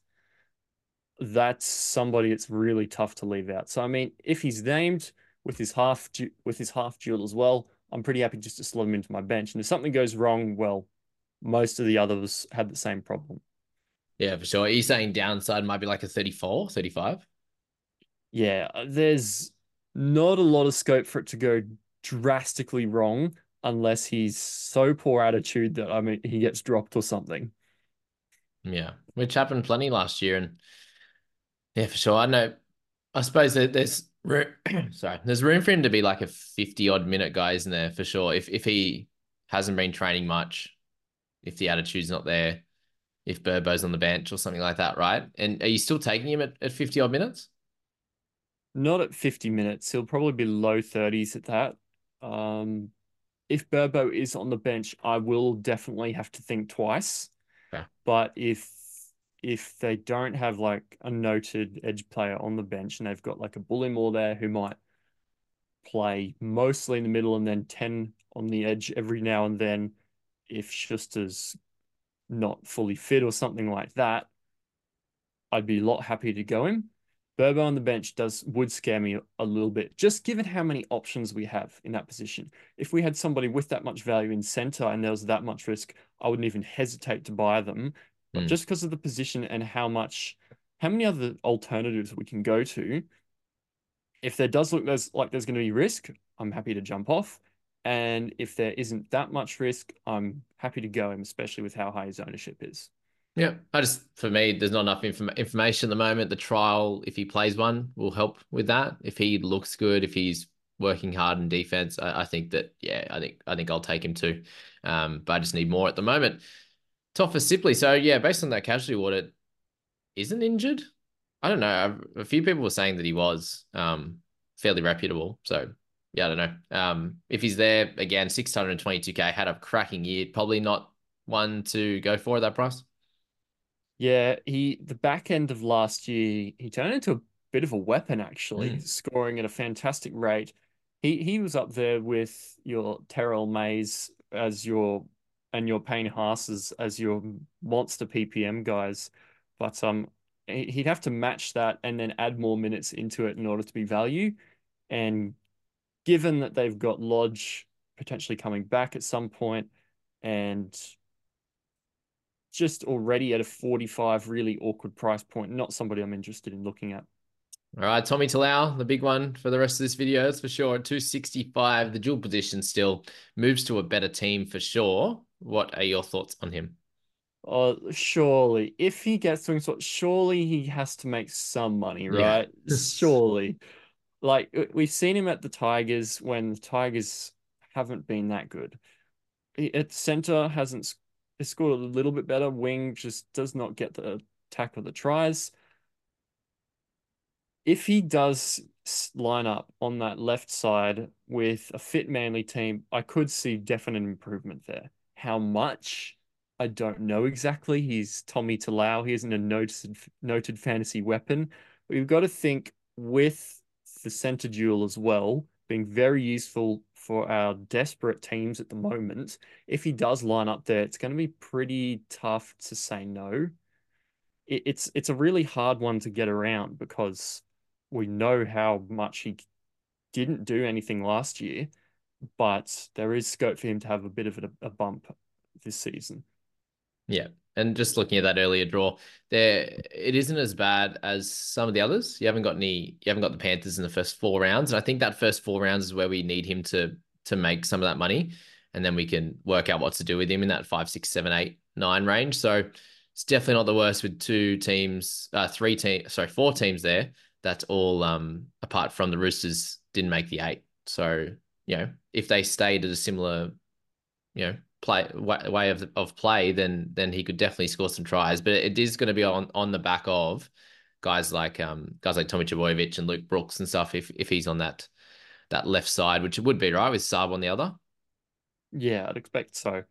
that's 1.20 1.66
somebody 1.66 2.30
that's 2.30 2.50
really 2.50 2.88
tough 2.88 3.16
to 3.16 3.26
leave 3.26 3.50
out. 3.50 3.70
So 3.70 3.82
I 3.82 3.88
mean, 3.88 4.12
if 4.24 4.42
he's 4.42 4.64
named 4.64 5.12
with 5.44 5.58
his 5.58 5.72
half 5.72 6.10
with 6.46 6.58
his 6.58 6.70
half 6.70 7.00
duel 7.00 7.24
as 7.24 7.34
well, 7.34 7.68
I'm 7.92 8.04
pretty 8.04 8.22
happy 8.22 8.38
just 8.38 8.58
to 8.58 8.64
slot 8.64 8.88
him 8.88 8.96
into 8.96 9.12
my 9.12 9.22
bench. 9.22 9.54
And 9.54 9.62
if 9.62 9.66
something 9.66 9.92
goes 9.92 10.16
wrong, 10.16 10.56
well, 10.56 10.88
most 11.42 11.80
of 11.80 11.86
the 11.86 11.98
others 11.98 12.48
had 12.52 12.70
the 12.70 12.76
same 12.76 13.02
problem. 13.02 13.42
Yeah, 14.18 14.38
for 14.38 14.46
sure. 14.46 14.66
Are 14.66 14.70
you 14.70 14.82
saying 14.82 15.14
downside 15.14 15.66
might 15.66 15.80
be 15.80 15.88
like 15.88 16.04
a 16.04 16.08
34, 16.08 16.70
35? 16.70 17.26
Yeah, 18.32 18.70
there's 18.88 19.52
not 19.94 20.40
a 20.40 20.44
lot 20.44 20.68
of 20.68 20.74
scope 20.74 21.08
for 21.08 21.20
it 21.20 21.28
to 21.28 21.38
go 21.38 21.62
drastically 22.04 22.86
wrong 22.86 23.34
unless 23.64 24.06
he's 24.06 24.38
so 24.38 24.94
poor 24.94 25.24
attitude 25.24 25.76
that 25.76 25.92
I 25.92 26.02
mean 26.02 26.22
he 26.24 26.40
gets 26.40 26.62
dropped 26.62 26.96
or 26.96 27.02
something. 27.02 27.52
Yeah, 28.64 28.92
which 29.14 29.34
happened 29.34 29.64
plenty 29.64 29.90
last 29.90 30.22
year, 30.22 30.38
and 30.38 30.58
yeah, 31.76 31.88
for 31.88 31.98
sure. 31.98 32.16
I 32.16 32.26
know. 32.26 32.54
I 33.14 33.22
suppose 33.22 33.54
that 33.54 33.72
there's 33.72 34.10
room, 34.24 34.48
sorry, 34.92 35.20
there's 35.24 35.44
room 35.44 35.62
for 35.62 35.72
him 35.72 35.84
to 35.84 35.90
be 35.90 36.02
like 36.02 36.22
a 36.22 36.28
fifty 36.28 36.90
odd 36.90 37.08
minute 37.08 37.34
guy, 37.34 37.54
isn't 37.54 37.72
there? 37.72 37.92
For 37.92 38.04
sure. 38.04 38.34
If 38.34 38.50
if 38.50 38.66
he 38.66 39.08
hasn't 39.48 39.78
been 39.78 39.92
training 39.92 40.28
much, 40.28 40.75
if 41.46 41.58
the 41.58 41.70
attitude's 41.70 42.10
not 42.10 42.26
there, 42.26 42.62
if 43.26 43.42
Burbo's 43.42 43.84
on 43.84 43.92
the 43.92 43.98
bench 43.98 44.32
or 44.32 44.38
something 44.38 44.62
like 44.62 44.78
that, 44.78 44.98
right? 44.98 45.24
And 45.38 45.62
are 45.64 45.68
you 45.68 45.78
still 45.78 46.00
taking 46.00 46.28
him 46.28 46.42
at, 46.42 46.54
at 46.62 46.72
fifty 46.72 47.00
odd 47.00 47.12
minutes? 47.12 47.50
Not 48.78 49.00
at 49.00 49.16
50 49.16 49.50
minutes. 49.52 49.90
He'll 49.90 50.04
probably 50.04 50.34
be 50.34 50.44
low 50.44 50.82
30s 50.82 51.38
at 51.38 51.46
that. 51.46 51.78
Um, 52.22 52.90
if 53.48 53.70
Burbo 53.70 54.14
is 54.14 54.36
on 54.36 54.50
the 54.50 54.58
bench, 54.58 54.96
I 55.02 55.18
will 55.18 55.54
definitely 55.54 56.12
have 56.12 56.30
to 56.34 56.42
think 56.42 56.70
twice. 56.70 57.30
Okay. 57.74 57.86
But 58.06 58.34
if 58.36 58.70
if 59.42 59.78
they 59.78 59.96
don't 59.96 60.34
have 60.34 60.58
like 60.58 60.98
a 61.02 61.12
noted 61.12 61.80
edge 61.84 62.10
player 62.10 62.36
on 62.36 62.56
the 62.56 62.64
bench 62.64 63.00
and 63.00 63.08
they've 63.08 63.22
got 63.22 63.40
like 63.40 63.56
a 63.56 63.60
Bullemor 63.60 64.12
there 64.12 64.34
who 64.34 64.50
might 64.50 64.76
play 65.86 66.36
mostly 66.42 66.98
in 66.98 67.04
the 67.04 67.10
middle 67.10 67.36
and 67.36 67.48
then 67.48 67.66
10 67.66 68.12
on 68.36 68.48
the 68.48 68.66
edge 68.66 68.92
every 68.98 69.22
now 69.22 69.46
and 69.46 69.60
then, 69.60 69.92
if 70.50 70.72
Schuster's 70.72 71.56
not 72.30 72.68
fully 72.68 72.96
fit 72.96 73.24
or 73.24 73.32
something 73.32 73.70
like 73.70 73.94
that, 73.94 74.28
I'd 75.52 75.66
be 75.66 75.80
a 75.80 75.84
lot 75.84 76.04
happy 76.04 76.34
to 76.34 76.44
go 76.44 76.66
him. 76.66 76.86
Burbo 77.38 77.66
on 77.66 77.76
the 77.76 77.82
bench 77.82 78.16
does 78.16 78.44
would 78.48 78.72
scare 78.72 79.00
me 79.00 79.18
a 79.40 79.46
little 79.46 79.70
bit, 79.70 79.98
just 79.98 80.24
given 80.24 80.46
how 80.46 80.64
many 80.64 80.86
options 80.90 81.34
we 81.34 81.46
have 81.46 81.80
in 81.84 81.92
that 81.92 82.08
position. 82.08 82.50
If 82.78 82.94
we 82.94 83.02
had 83.02 83.18
somebody 83.18 83.50
with 83.50 83.68
that 83.70 83.84
much 83.84 84.04
value 84.04 84.32
in 84.32 84.42
center 84.42 84.86
and 84.86 85.04
there 85.04 85.12
was 85.12 85.26
that 85.26 85.44
much 85.44 85.68
risk, 85.68 85.94
I 86.22 86.30
wouldn't 86.30 86.46
even 86.46 86.62
hesitate 86.62 87.26
to 87.26 87.34
buy 87.34 87.60
them. 87.62 87.94
But 88.34 88.42
Hmm. 88.42 88.48
just 88.48 88.64
because 88.64 88.84
of 88.84 88.90
the 88.90 88.98
position 88.98 89.44
and 89.44 89.62
how 89.62 89.90
much, 89.90 90.38
how 90.80 90.90
many 90.90 91.06
other 91.06 91.36
alternatives 91.44 92.16
we 92.16 92.24
can 92.26 92.42
go 92.42 92.64
to, 92.64 93.04
if 94.22 94.38
there 94.38 94.48
does 94.48 94.74
look 94.74 94.86
there's 94.86 95.14
like 95.14 95.32
there's 95.32 95.46
going 95.46 95.56
to 95.56 95.60
be 95.60 95.72
risk, 95.72 96.10
I'm 96.40 96.52
happy 96.52 96.74
to 96.74 96.82
jump 96.82 97.10
off. 97.10 97.40
And 97.86 98.34
if 98.40 98.56
there 98.56 98.74
isn't 98.74 99.12
that 99.12 99.32
much 99.32 99.60
risk, 99.60 99.94
I'm 100.08 100.42
happy 100.58 100.82
to 100.82 100.88
go 100.88 101.12
him, 101.12 101.22
especially 101.22 101.62
with 101.64 101.76
how 101.76 101.92
high 101.92 102.08
his 102.08 102.20
ownership 102.20 102.58
is. 102.62 102.90
Yeah, 103.36 103.56
I 103.74 103.82
just 103.82 104.02
for 104.16 104.30
me, 104.30 104.58
there's 104.58 104.72
not 104.72 104.82
enough 104.82 105.04
inform- 105.04 105.30
information 105.30 105.88
at 105.88 105.92
the 105.92 105.96
moment. 105.96 106.30
The 106.30 106.36
trial, 106.36 107.04
if 107.06 107.16
he 107.16 107.26
plays 107.26 107.56
one, 107.56 107.92
will 107.96 108.12
help 108.12 108.40
with 108.50 108.68
that. 108.68 108.96
If 109.04 109.18
he 109.18 109.38
looks 109.38 109.76
good, 109.76 110.04
if 110.04 110.14
he's 110.14 110.48
working 110.80 111.14
hard 111.14 111.38
in 111.38 111.48
defense, 111.48 112.00
I, 112.00 112.22
I 112.22 112.26
think 112.26 112.52
that 112.52 112.74
yeah, 112.82 113.06
I 113.10 113.20
think 113.20 113.42
I 113.46 113.56
think 113.56 113.70
I'll 113.70 113.82
take 113.82 114.04
him 114.04 114.14
too. 114.14 114.44
Um, 114.84 115.22
but 115.24 115.34
I 115.34 115.40
just 115.40 115.54
need 115.54 115.70
more 115.70 115.88
at 115.88 115.96
the 115.96 116.02
moment. 116.02 116.42
Toffa 117.14 117.36
Sipley. 117.36 117.76
So 117.76 117.94
yeah, 117.94 118.18
based 118.18 118.44
on 118.44 118.50
that 118.50 118.64
casualty 118.64 118.96
audit, 118.96 119.34
isn't 120.16 120.42
injured. 120.42 120.82
I 121.44 121.50
don't 121.50 121.60
know. 121.60 122.00
A, 122.16 122.22
a 122.22 122.26
few 122.26 122.42
people 122.42 122.64
were 122.64 122.70
saying 122.70 122.98
that 122.98 123.06
he 123.06 123.14
was 123.14 123.66
um 123.74 124.20
fairly 124.58 124.82
reputable. 124.82 125.40
So 125.44 125.70
yeah, 126.16 126.26
I 126.26 126.36
don't 126.36 126.38
know. 126.38 126.78
Um, 126.78 127.16
if 127.30 127.42
he's 127.42 127.58
there 127.58 127.94
again, 127.98 128.28
622k 128.28 129.32
had 129.34 129.48
a 129.48 129.56
cracking 129.60 130.04
year. 130.06 130.28
Probably 130.34 130.60
not 130.60 130.92
one 131.26 131.64
to 131.64 132.00
go 132.02 132.18
for 132.18 132.38
at 132.38 132.42
that 132.42 132.56
price. 132.56 132.84
Yeah, 133.98 134.36
he 134.46 134.80
the 134.84 134.96
back 134.96 135.32
end 135.32 135.52
of 135.52 135.64
last 135.64 136.08
year, 136.08 136.52
he 136.60 136.70
turned 136.70 136.94
into 136.94 137.14
a 137.14 137.22
bit 137.52 137.64
of 137.64 137.72
a 137.72 137.78
weapon 137.78 138.20
actually, 138.20 138.72
Mm. 138.72 138.82
scoring 138.88 139.40
at 139.40 139.46
a 139.46 139.50
fantastic 139.50 140.12
rate. 140.16 140.54
He 141.02 141.24
he 141.24 141.40
was 141.40 141.56
up 141.56 141.74
there 141.74 142.02
with 142.02 142.58
your 142.64 143.00
Terrell 143.08 143.46
Mays 143.48 144.12
as 144.32 144.66
your 144.66 145.06
and 145.54 145.68
your 145.68 145.80
Payne 145.80 146.08
Haas's 146.08 146.72
as 146.74 146.96
as 146.96 147.00
your 147.00 147.22
monster 147.62 148.06
PPM 148.06 148.64
guys. 148.64 149.10
But 149.60 149.82
um 149.84 150.10
he'd 150.48 150.86
have 150.88 151.02
to 151.02 151.10
match 151.10 151.54
that 151.54 151.80
and 151.84 152.00
then 152.00 152.14
add 152.20 152.40
more 152.40 152.58
minutes 152.58 152.94
into 152.94 153.26
it 153.28 153.38
in 153.38 153.46
order 153.48 153.64
to 153.64 153.74
be 153.74 153.84
value. 153.84 154.34
And 154.90 155.36
given 156.06 156.40
that 156.42 156.54
they've 156.54 156.78
got 156.78 157.02
Lodge 157.02 157.68
potentially 157.98 158.36
coming 158.36 158.64
back 158.64 158.96
at 158.96 159.04
some 159.04 159.30
point 159.30 159.68
and 160.24 160.76
just 162.54 162.84
already 162.86 163.34
at 163.34 163.42
a 163.42 163.44
45 163.44 164.30
really 164.30 164.58
awkward 164.60 164.96
price 164.96 165.24
point, 165.24 165.52
not 165.52 165.74
somebody 165.74 166.02
I'm 166.02 166.14
interested 166.14 166.54
in 166.54 166.64
looking 166.64 166.94
at. 166.94 167.04
All 167.78 167.84
right, 167.84 168.06
Tommy 168.06 168.28
Talau, 168.28 168.78
the 168.78 168.86
big 168.86 169.02
one 169.02 169.34
for 169.34 169.50
the 169.50 169.60
rest 169.60 169.82
of 169.82 169.84
this 169.84 169.96
video, 169.96 170.24
that's 170.24 170.40
for 170.40 170.48
sure. 170.48 170.76
At 170.76 170.86
265, 170.86 171.92
the 171.92 172.00
dual 172.00 172.18
position 172.18 172.62
still 172.62 173.06
moves 173.36 173.66
to 173.66 173.80
a 173.80 173.84
better 173.84 174.08
team 174.08 174.46
for 174.46 174.62
sure. 174.62 175.22
What 175.40 175.78
are 175.78 175.84
your 175.84 176.02
thoughts 176.02 176.38
on 176.42 176.54
him? 176.54 176.78
Oh, 177.46 177.78
surely, 177.92 178.74
if 178.80 179.04
he 179.04 179.18
gets 179.18 179.46
doing 179.46 179.60
so, 179.60 179.78
surely 179.80 180.46
he 180.46 180.66
has 180.68 180.96
to 180.98 181.08
make 181.08 181.30
some 181.30 181.78
money, 181.78 182.10
right? 182.10 182.48
Yeah. 182.66 182.76
surely. 182.78 183.58
Like 184.22 184.50
we've 184.74 184.90
seen 184.90 185.16
him 185.16 185.28
at 185.28 185.42
the 185.42 185.50
Tigers 185.50 186.22
when 186.22 186.52
the 186.54 186.60
Tigers 186.60 187.32
haven't 187.74 188.08
been 188.08 188.30
that 188.30 188.50
good. 188.50 188.80
At 189.74 189.92
center 189.92 190.48
hasn't 190.48 190.94
scored 191.42 191.80
a 191.80 191.84
little 191.84 192.12
bit 192.12 192.28
better. 192.28 192.50
Wing 192.50 192.96
just 192.96 193.32
does 193.34 193.56
not 193.56 193.76
get 193.76 193.94
the 193.94 194.20
tackle 194.52 194.80
of 194.80 194.86
the 194.86 194.92
tries 194.92 195.52
if 197.66 197.88
he 197.88 198.02
does 198.02 198.62
line 199.16 199.48
up 199.48 199.74
on 199.82 200.00
that 200.00 200.20
left 200.20 200.52
side 200.52 201.10
with 201.28 201.72
a 201.74 201.80
fit 201.80 202.08
Manly 202.08 202.44
team, 202.44 202.84
I 202.92 203.02
could 203.02 203.32
see 203.32 203.58
definite 203.58 204.04
improvement 204.04 204.64
there. 204.68 204.92
How 205.16 205.40
much? 205.40 206.18
I 206.60 206.68
don't 206.68 207.02
know 207.02 207.26
exactly. 207.26 207.82
He's 207.82 208.22
Tommy 208.24 208.58
Talau. 208.58 209.06
He 209.06 209.14
isn't 209.14 209.34
a 209.34 209.38
noted 209.38 209.98
noted 210.22 210.60
fantasy 210.60 211.02
weapon. 211.02 211.50
You've 211.90 212.08
got 212.08 212.22
to 212.22 212.28
think 212.28 212.72
with 212.96 213.62
the 214.06 214.10
center 214.12 214.48
duel 214.48 214.86
as 214.86 214.98
well, 214.98 215.46
being 215.68 215.86
very 215.86 216.24
useful 216.24 216.84
for 216.94 217.30
our 217.30 217.56
desperate 217.56 218.22
teams 218.22 218.60
at 218.60 218.70
the 218.70 218.76
moment. 218.76 219.40
If 219.68 219.84
he 219.84 219.92
does 219.92 220.24
line 220.24 220.48
up 220.48 220.64
there, 220.64 220.84
it's 220.84 220.98
going 220.98 221.12
to 221.12 221.18
be 221.18 221.28
pretty 221.28 222.04
tough 222.10 222.54
to 222.68 222.76
say 222.76 223.04
no. 223.04 223.50
it's 224.48 224.92
it's 224.94 225.10
a 225.10 225.16
really 225.16 225.44
hard 225.44 225.80
one 225.80 226.00
to 226.02 226.10
get 226.12 226.30
around 226.30 226.78
because 226.78 227.42
we 227.90 228.06
know 228.06 228.46
how 228.46 228.84
much 228.90 229.20
he 229.20 229.38
didn't 230.14 230.46
do 230.46 230.64
anything 230.66 231.04
last 231.04 231.42
year, 231.42 231.68
but 232.38 232.90
there 232.96 233.16
is 233.16 233.28
scope 233.28 233.58
for 233.60 233.68
him 233.68 233.80
to 233.80 233.88
have 233.88 234.06
a 234.06 234.10
bit 234.10 234.28
of 234.28 234.38
a, 234.38 234.50
a 234.62 234.70
bump 234.70 235.08
this 235.64 235.76
season. 235.76 236.24
Yeah. 237.08 237.28
And 237.56 237.76
just 237.76 237.98
looking 237.98 238.18
at 238.18 238.24
that 238.24 238.38
earlier 238.38 238.66
draw, 238.66 238.98
there 239.32 239.70
it 239.94 240.16
isn't 240.16 240.38
as 240.38 240.54
bad 240.54 241.00
as 241.04 241.32
some 241.32 241.68
of 241.68 241.74
the 241.74 241.82
others. 241.82 242.20
You 242.20 242.28
haven't 242.28 242.44
got 242.44 242.56
any 242.56 242.98
you 243.02 243.10
haven't 243.10 243.22
got 243.22 243.32
the 243.32 243.38
Panthers 243.38 243.78
in 243.78 243.84
the 243.84 243.90
first 243.90 244.20
four 244.20 244.42
rounds. 244.42 244.72
And 244.72 244.78
I 244.82 244.86
think 244.86 245.00
that 245.00 245.20
first 245.20 245.44
four 245.44 245.62
rounds 245.62 245.86
is 245.86 245.94
where 245.94 246.10
we 246.10 246.24
need 246.24 246.46
him 246.46 246.64
to 246.64 246.96
to 247.26 247.36
make 247.36 247.66
some 247.66 247.82
of 247.82 247.88
that 247.88 247.98
money. 247.98 248.32
And 248.74 248.84
then 248.84 248.96
we 248.96 249.06
can 249.06 249.38
work 249.46 249.70
out 249.70 249.80
what 249.80 249.94
to 249.94 250.04
do 250.04 250.18
with 250.18 250.30
him 250.30 250.44
in 250.44 250.50
that 250.50 250.66
five, 250.66 250.90
six, 250.90 251.10
seven, 251.10 251.32
eight, 251.32 251.60
nine 251.78 252.06
range. 252.06 252.36
So 252.36 252.64
it's 253.14 253.24
definitely 253.24 253.54
not 253.54 253.66
the 253.68 253.76
worst 253.76 254.04
with 254.04 254.20
two 254.20 254.58
teams, 254.58 255.30
uh, 255.32 255.48
three 255.48 255.78
teams, 255.78 256.12
sorry, 256.12 256.28
four 256.28 256.52
teams 256.52 256.82
there 256.82 257.12
that's 257.46 257.64
all 257.66 258.04
um, 258.04 258.48
apart 258.64 258.92
from 258.92 259.12
the 259.12 259.18
Roosters 259.20 259.78
didn't 259.94 260.10
make 260.10 260.30
the 260.30 260.40
eight. 260.40 260.64
So 260.88 261.28
you 261.68 261.78
know 261.78 261.90
if 262.12 262.28
they 262.28 262.44
stayed 262.44 262.84
at 262.84 262.92
a 262.92 262.96
similar 262.96 263.52
you 264.34 264.48
know 264.48 264.56
play 264.86 265.10
way 265.16 265.72
of 265.72 265.90
of 265.96 266.16
play, 266.16 266.52
then 266.52 266.90
then 266.94 267.12
he 267.12 267.24
could 267.24 267.38
definitely 267.38 267.68
score 267.68 267.90
some 267.90 268.06
tries. 268.06 268.40
But 268.40 268.54
it 268.54 268.78
is 268.78 268.98
going 268.98 269.08
to 269.08 269.14
be 269.14 269.24
on 269.24 269.50
on 269.56 269.72
the 269.72 269.80
back 269.80 270.04
of 270.06 270.50
guys 271.02 271.34
like 271.34 271.60
um 271.60 271.96
guys 272.02 272.16
like 272.16 272.28
Tommy 272.28 272.46
Trbojevic 272.46 272.98
and 272.98 273.08
Luke 273.08 273.28
Brooks 273.28 273.60
and 273.60 273.68
stuff. 273.68 273.96
If 273.96 274.12
if 274.16 274.30
he's 274.30 274.48
on 274.48 274.60
that 274.60 274.88
that 275.50 275.68
left 275.68 275.90
side, 275.90 276.22
which 276.22 276.38
it 276.38 276.44
would 276.44 276.60
be 276.60 276.72
right 276.72 276.90
with 276.90 277.02
Saab 277.02 277.34
on 277.34 277.40
the 277.40 277.50
other. 277.50 277.74
Yeah, 278.72 279.08
I'd 279.10 279.18
expect 279.18 279.56
so. 279.56 279.84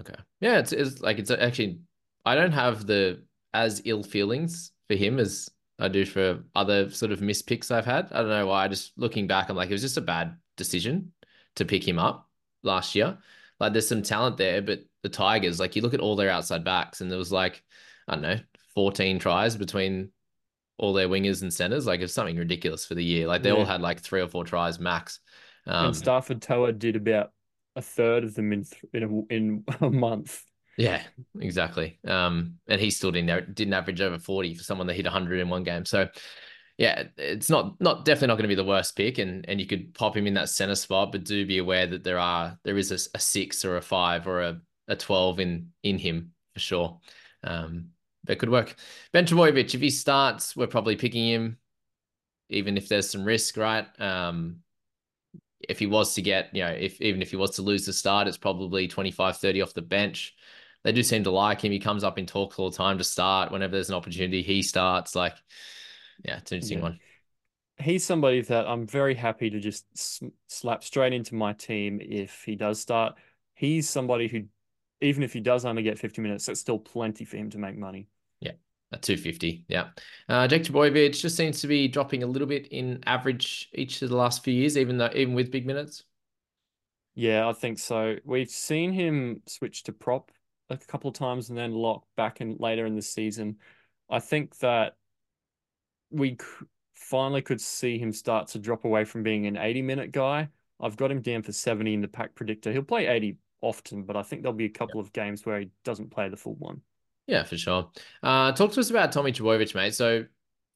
Okay. 0.00 0.14
Yeah, 0.40 0.58
it's, 0.58 0.72
it's 0.72 1.00
like 1.00 1.18
it's 1.18 1.30
actually 1.30 1.78
I 2.24 2.34
don't 2.34 2.52
have 2.52 2.86
the 2.86 3.22
as 3.54 3.82
ill 3.84 4.02
feelings 4.02 4.72
for 4.88 4.96
him 4.96 5.20
as 5.20 5.48
I 5.78 5.88
do 5.88 6.04
for 6.04 6.42
other 6.54 6.90
sort 6.90 7.12
of 7.12 7.22
missed 7.22 7.46
picks 7.46 7.70
I've 7.70 7.86
had. 7.86 8.08
I 8.12 8.18
don't 8.18 8.28
know 8.28 8.46
why. 8.46 8.66
Just 8.68 8.92
looking 8.96 9.26
back, 9.26 9.48
I'm 9.48 9.56
like, 9.56 9.70
it 9.70 9.72
was 9.72 9.82
just 9.82 9.96
a 9.96 10.02
bad 10.02 10.36
decision 10.56 11.12
to 11.56 11.64
pick 11.64 11.86
him 11.86 11.98
up 11.98 12.28
last 12.62 12.94
year. 12.94 13.18
Like, 13.60 13.72
there's 13.72 13.88
some 13.88 14.02
talent 14.02 14.36
there, 14.38 14.62
but 14.62 14.80
the 15.02 15.08
Tigers, 15.08 15.60
like, 15.60 15.76
you 15.76 15.82
look 15.82 15.94
at 15.94 16.00
all 16.00 16.16
their 16.16 16.30
outside 16.30 16.64
backs, 16.64 17.00
and 17.00 17.10
there 17.10 17.18
was 17.18 17.30
like, 17.30 17.62
I 18.08 18.14
don't 18.14 18.22
know, 18.22 18.38
14 18.74 19.18
tries 19.18 19.56
between 19.56 20.10
all 20.78 20.92
their 20.92 21.08
wingers 21.08 21.42
and 21.42 21.52
centers. 21.52 21.86
Like, 21.86 22.00
it's 22.00 22.14
something 22.14 22.36
ridiculous 22.36 22.86
for 22.86 22.94
the 22.94 23.04
year. 23.04 23.26
Like, 23.26 23.42
they 23.42 23.50
yeah. 23.50 23.56
all 23.56 23.66
had 23.66 23.82
like 23.82 24.00
three 24.00 24.22
or 24.22 24.28
four 24.28 24.44
tries 24.44 24.80
max. 24.80 25.20
Um, 25.66 25.86
and 25.86 25.94
Starford 25.94 26.40
To'a 26.40 26.72
did 26.72 26.96
about 26.96 27.32
a 27.76 27.82
third 27.82 28.24
of 28.24 28.34
them 28.34 28.52
in 28.52 28.64
in 28.92 29.02
a, 29.02 29.34
in 29.34 29.64
a 29.80 29.90
month. 29.90 30.42
Yeah, 30.76 31.02
exactly. 31.38 31.98
Um, 32.06 32.54
and 32.68 32.80
he 32.80 32.90
still 32.90 33.10
didn't 33.10 33.54
didn't 33.54 33.74
average 33.74 34.00
over 34.00 34.18
forty 34.18 34.54
for 34.54 34.62
someone 34.62 34.86
that 34.86 34.94
hit 34.94 35.06
hundred 35.06 35.40
in 35.40 35.48
one 35.48 35.62
game. 35.62 35.84
So, 35.84 36.08
yeah, 36.80 37.04
it's 37.18 37.50
not 37.50 37.78
not 37.78 38.06
definitely 38.06 38.28
not 38.28 38.34
going 38.36 38.44
to 38.44 38.48
be 38.48 38.54
the 38.54 38.64
worst 38.64 38.96
pick, 38.96 39.18
and 39.18 39.46
and 39.46 39.60
you 39.60 39.66
could 39.66 39.92
pop 39.92 40.16
him 40.16 40.26
in 40.26 40.32
that 40.34 40.48
center 40.48 40.74
spot, 40.74 41.12
but 41.12 41.24
do 41.24 41.44
be 41.44 41.58
aware 41.58 41.86
that 41.86 42.04
there 42.04 42.18
are 42.18 42.58
there 42.64 42.78
is 42.78 42.90
a, 42.90 42.94
a 43.14 43.20
six 43.20 43.66
or 43.66 43.76
a 43.76 43.82
five 43.82 44.26
or 44.26 44.40
a, 44.40 44.60
a 44.88 44.96
twelve 44.96 45.40
in 45.40 45.72
in 45.82 45.98
him 45.98 46.32
for 46.54 46.60
sure. 46.60 47.00
Um, 47.44 47.90
that 48.24 48.38
could 48.38 48.48
work. 48.48 48.74
Ben 49.12 49.26
Trbojevic, 49.26 49.74
if 49.74 49.80
he 49.82 49.90
starts, 49.90 50.56
we're 50.56 50.66
probably 50.66 50.96
picking 50.96 51.26
him, 51.26 51.58
even 52.48 52.78
if 52.78 52.88
there's 52.88 53.10
some 53.10 53.24
risk, 53.26 53.58
right? 53.58 53.86
Um, 54.00 54.60
if 55.68 55.78
he 55.78 55.86
was 55.86 56.14
to 56.14 56.22
get, 56.22 56.48
you 56.54 56.62
know, 56.62 56.70
if 56.70 56.98
even 57.02 57.20
if 57.20 57.28
he 57.28 57.36
was 57.36 57.56
to 57.56 57.62
lose 57.62 57.84
the 57.84 57.92
start, 57.92 58.26
it's 58.26 58.38
probably 58.38 58.88
25, 58.88 59.36
30 59.36 59.60
off 59.60 59.74
the 59.74 59.82
bench 59.82 60.34
they 60.82 60.92
do 60.92 61.02
seem 61.02 61.24
to 61.24 61.30
like 61.30 61.62
him. 61.62 61.72
He 61.72 61.78
comes 61.78 62.04
up 62.04 62.18
in 62.18 62.24
talks 62.24 62.58
all 62.58 62.70
the 62.70 62.76
time 62.76 62.96
to 62.98 63.04
start. 63.04 63.52
Whenever 63.52 63.72
there's 63.72 63.90
an 63.90 63.96
opportunity, 63.96 64.40
he 64.42 64.62
starts. 64.62 65.14
Like, 65.14 65.34
yeah, 66.24 66.38
it's 66.38 66.52
an 66.52 66.56
interesting 66.56 66.78
yeah. 66.78 66.84
one. 66.84 67.00
He's 67.78 68.04
somebody 68.04 68.42
that 68.42 68.66
I'm 68.66 68.86
very 68.86 69.14
happy 69.14 69.48
to 69.50 69.58
just 69.58 69.86
slap 70.48 70.84
straight 70.84 71.12
into 71.12 71.34
my 71.34 71.54
team 71.54 71.98
if 72.02 72.42
he 72.44 72.54
does 72.54 72.78
start. 72.78 73.14
He's 73.54 73.88
somebody 73.88 74.28
who, 74.28 74.42
even 75.00 75.22
if 75.22 75.32
he 75.32 75.40
does 75.40 75.64
only 75.64 75.82
get 75.82 75.98
50 75.98 76.20
minutes, 76.20 76.46
that's 76.46 76.60
still 76.60 76.78
plenty 76.78 77.24
for 77.24 77.36
him 77.36 77.48
to 77.50 77.58
make 77.58 77.78
money. 77.78 78.06
Yeah, 78.40 78.52
at 78.92 79.00
250. 79.00 79.64
Yeah. 79.68 79.88
Uh, 80.28 80.46
Jake 80.46 80.64
Trbojevic 80.64 81.18
just 81.18 81.36
seems 81.36 81.60
to 81.62 81.66
be 81.66 81.88
dropping 81.88 82.22
a 82.22 82.26
little 82.26 82.48
bit 82.48 82.66
in 82.68 83.02
average 83.06 83.70
each 83.72 84.02
of 84.02 84.10
the 84.10 84.16
last 84.16 84.44
few 84.44 84.52
years, 84.52 84.76
even 84.76 84.98
though 84.98 85.10
even 85.14 85.32
with 85.34 85.50
big 85.50 85.66
minutes. 85.66 86.04
Yeah, 87.14 87.48
I 87.48 87.52
think 87.52 87.78
so. 87.78 88.16
We've 88.24 88.48
seen 88.48 88.92
him 88.92 89.42
switch 89.46 89.84
to 89.84 89.92
prop 89.92 90.30
a 90.70 90.76
couple 90.76 91.08
of 91.08 91.14
times 91.14 91.48
and 91.48 91.58
then 91.58 91.72
lock 91.72 92.04
back 92.16 92.40
in 92.40 92.56
later 92.58 92.86
in 92.86 92.94
the 92.94 93.02
season. 93.02 93.56
I 94.08 94.20
think 94.20 94.56
that 94.58 94.94
we 96.10 96.36
finally 96.94 97.42
could 97.42 97.60
see 97.60 97.98
him 97.98 98.12
start 98.12 98.48
to 98.48 98.58
drop 98.58 98.84
away 98.84 99.04
from 99.04 99.22
being 99.22 99.46
an 99.46 99.56
80 99.56 99.82
minute 99.82 100.12
guy. 100.12 100.48
I've 100.80 100.96
got 100.96 101.10
him 101.10 101.20
down 101.20 101.42
for 101.42 101.52
70 101.52 101.92
in 101.92 102.00
the 102.00 102.08
pack 102.08 102.34
predictor. 102.34 102.72
He'll 102.72 102.82
play 102.82 103.06
80 103.06 103.36
often, 103.60 104.04
but 104.04 104.16
I 104.16 104.22
think 104.22 104.42
there'll 104.42 104.56
be 104.56 104.64
a 104.64 104.70
couple 104.70 105.00
yeah. 105.00 105.06
of 105.06 105.12
games 105.12 105.44
where 105.44 105.60
he 105.60 105.70
doesn't 105.84 106.10
play 106.10 106.28
the 106.28 106.36
full 106.36 106.54
one. 106.54 106.80
Yeah, 107.26 107.42
for 107.44 107.56
sure. 107.56 107.90
Uh, 108.22 108.52
talk 108.52 108.72
to 108.72 108.80
us 108.80 108.90
about 108.90 109.12
Tommy 109.12 109.32
Trbojevic, 109.32 109.74
mate. 109.74 109.94
So, 109.94 110.24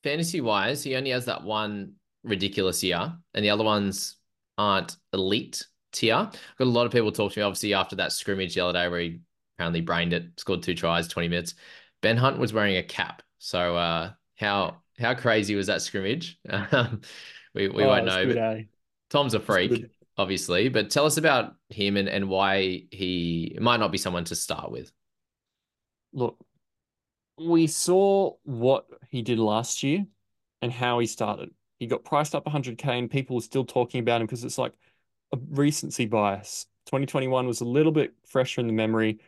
fantasy 0.02 0.40
wise, 0.40 0.82
he 0.82 0.94
only 0.94 1.10
has 1.10 1.24
that 1.24 1.42
one 1.42 1.94
ridiculous 2.22 2.82
year, 2.82 3.12
and 3.32 3.44
the 3.44 3.50
other 3.50 3.64
ones 3.64 4.16
aren't 4.58 4.96
elite 5.12 5.66
tier. 5.92 6.14
Got 6.14 6.32
a 6.60 6.64
lot 6.64 6.86
of 6.86 6.92
people 6.92 7.10
talk 7.10 7.32
to 7.32 7.40
me, 7.40 7.44
obviously, 7.44 7.74
after 7.74 7.96
that 7.96 8.12
scrimmage 8.12 8.54
the 8.54 8.60
other 8.60 8.78
day 8.78 8.88
where 8.88 9.00
he 9.00 9.20
apparently 9.56 9.80
brained 9.80 10.12
it, 10.12 10.26
scored 10.36 10.62
two 10.62 10.74
tries, 10.74 11.08
20 11.08 11.28
minutes. 11.28 11.54
Ben 12.02 12.16
Hunt 12.16 12.38
was 12.38 12.52
wearing 12.52 12.76
a 12.76 12.82
cap. 12.82 13.22
So 13.38 13.76
uh, 13.76 14.12
how 14.36 14.82
how 14.98 15.14
crazy 15.14 15.54
was 15.54 15.66
that 15.66 15.82
scrimmage? 15.82 16.38
we 17.54 17.68
we 17.68 17.84
oh, 17.84 17.88
won't 17.88 18.06
know. 18.06 18.26
Good, 18.26 18.36
eh? 18.36 18.62
Tom's 19.10 19.34
a 19.34 19.40
freak, 19.40 19.86
obviously. 20.16 20.68
But 20.68 20.90
tell 20.90 21.06
us 21.06 21.16
about 21.16 21.54
him 21.68 21.96
and, 21.96 22.08
and 22.08 22.28
why 22.28 22.84
he 22.90 23.56
might 23.60 23.80
not 23.80 23.92
be 23.92 23.98
someone 23.98 24.24
to 24.24 24.36
start 24.36 24.70
with. 24.70 24.92
Look, 26.12 26.38
we 27.38 27.66
saw 27.66 28.34
what 28.44 28.86
he 29.08 29.22
did 29.22 29.38
last 29.38 29.82
year 29.82 30.06
and 30.62 30.72
how 30.72 30.98
he 30.98 31.06
started. 31.06 31.50
He 31.78 31.86
got 31.86 32.04
priced 32.04 32.34
up 32.34 32.44
100k, 32.44 32.86
and 32.86 33.10
people 33.10 33.36
were 33.36 33.42
still 33.42 33.64
talking 33.64 34.00
about 34.00 34.20
him 34.20 34.26
because 34.26 34.44
it's 34.44 34.58
like 34.58 34.72
a 35.32 35.38
recency 35.50 36.06
bias. 36.06 36.66
2021 36.86 37.46
was 37.46 37.60
a 37.60 37.64
little 37.64 37.92
bit 37.92 38.14
fresher 38.26 38.60
in 38.60 38.66
the 38.66 38.72
memory. 38.72 39.18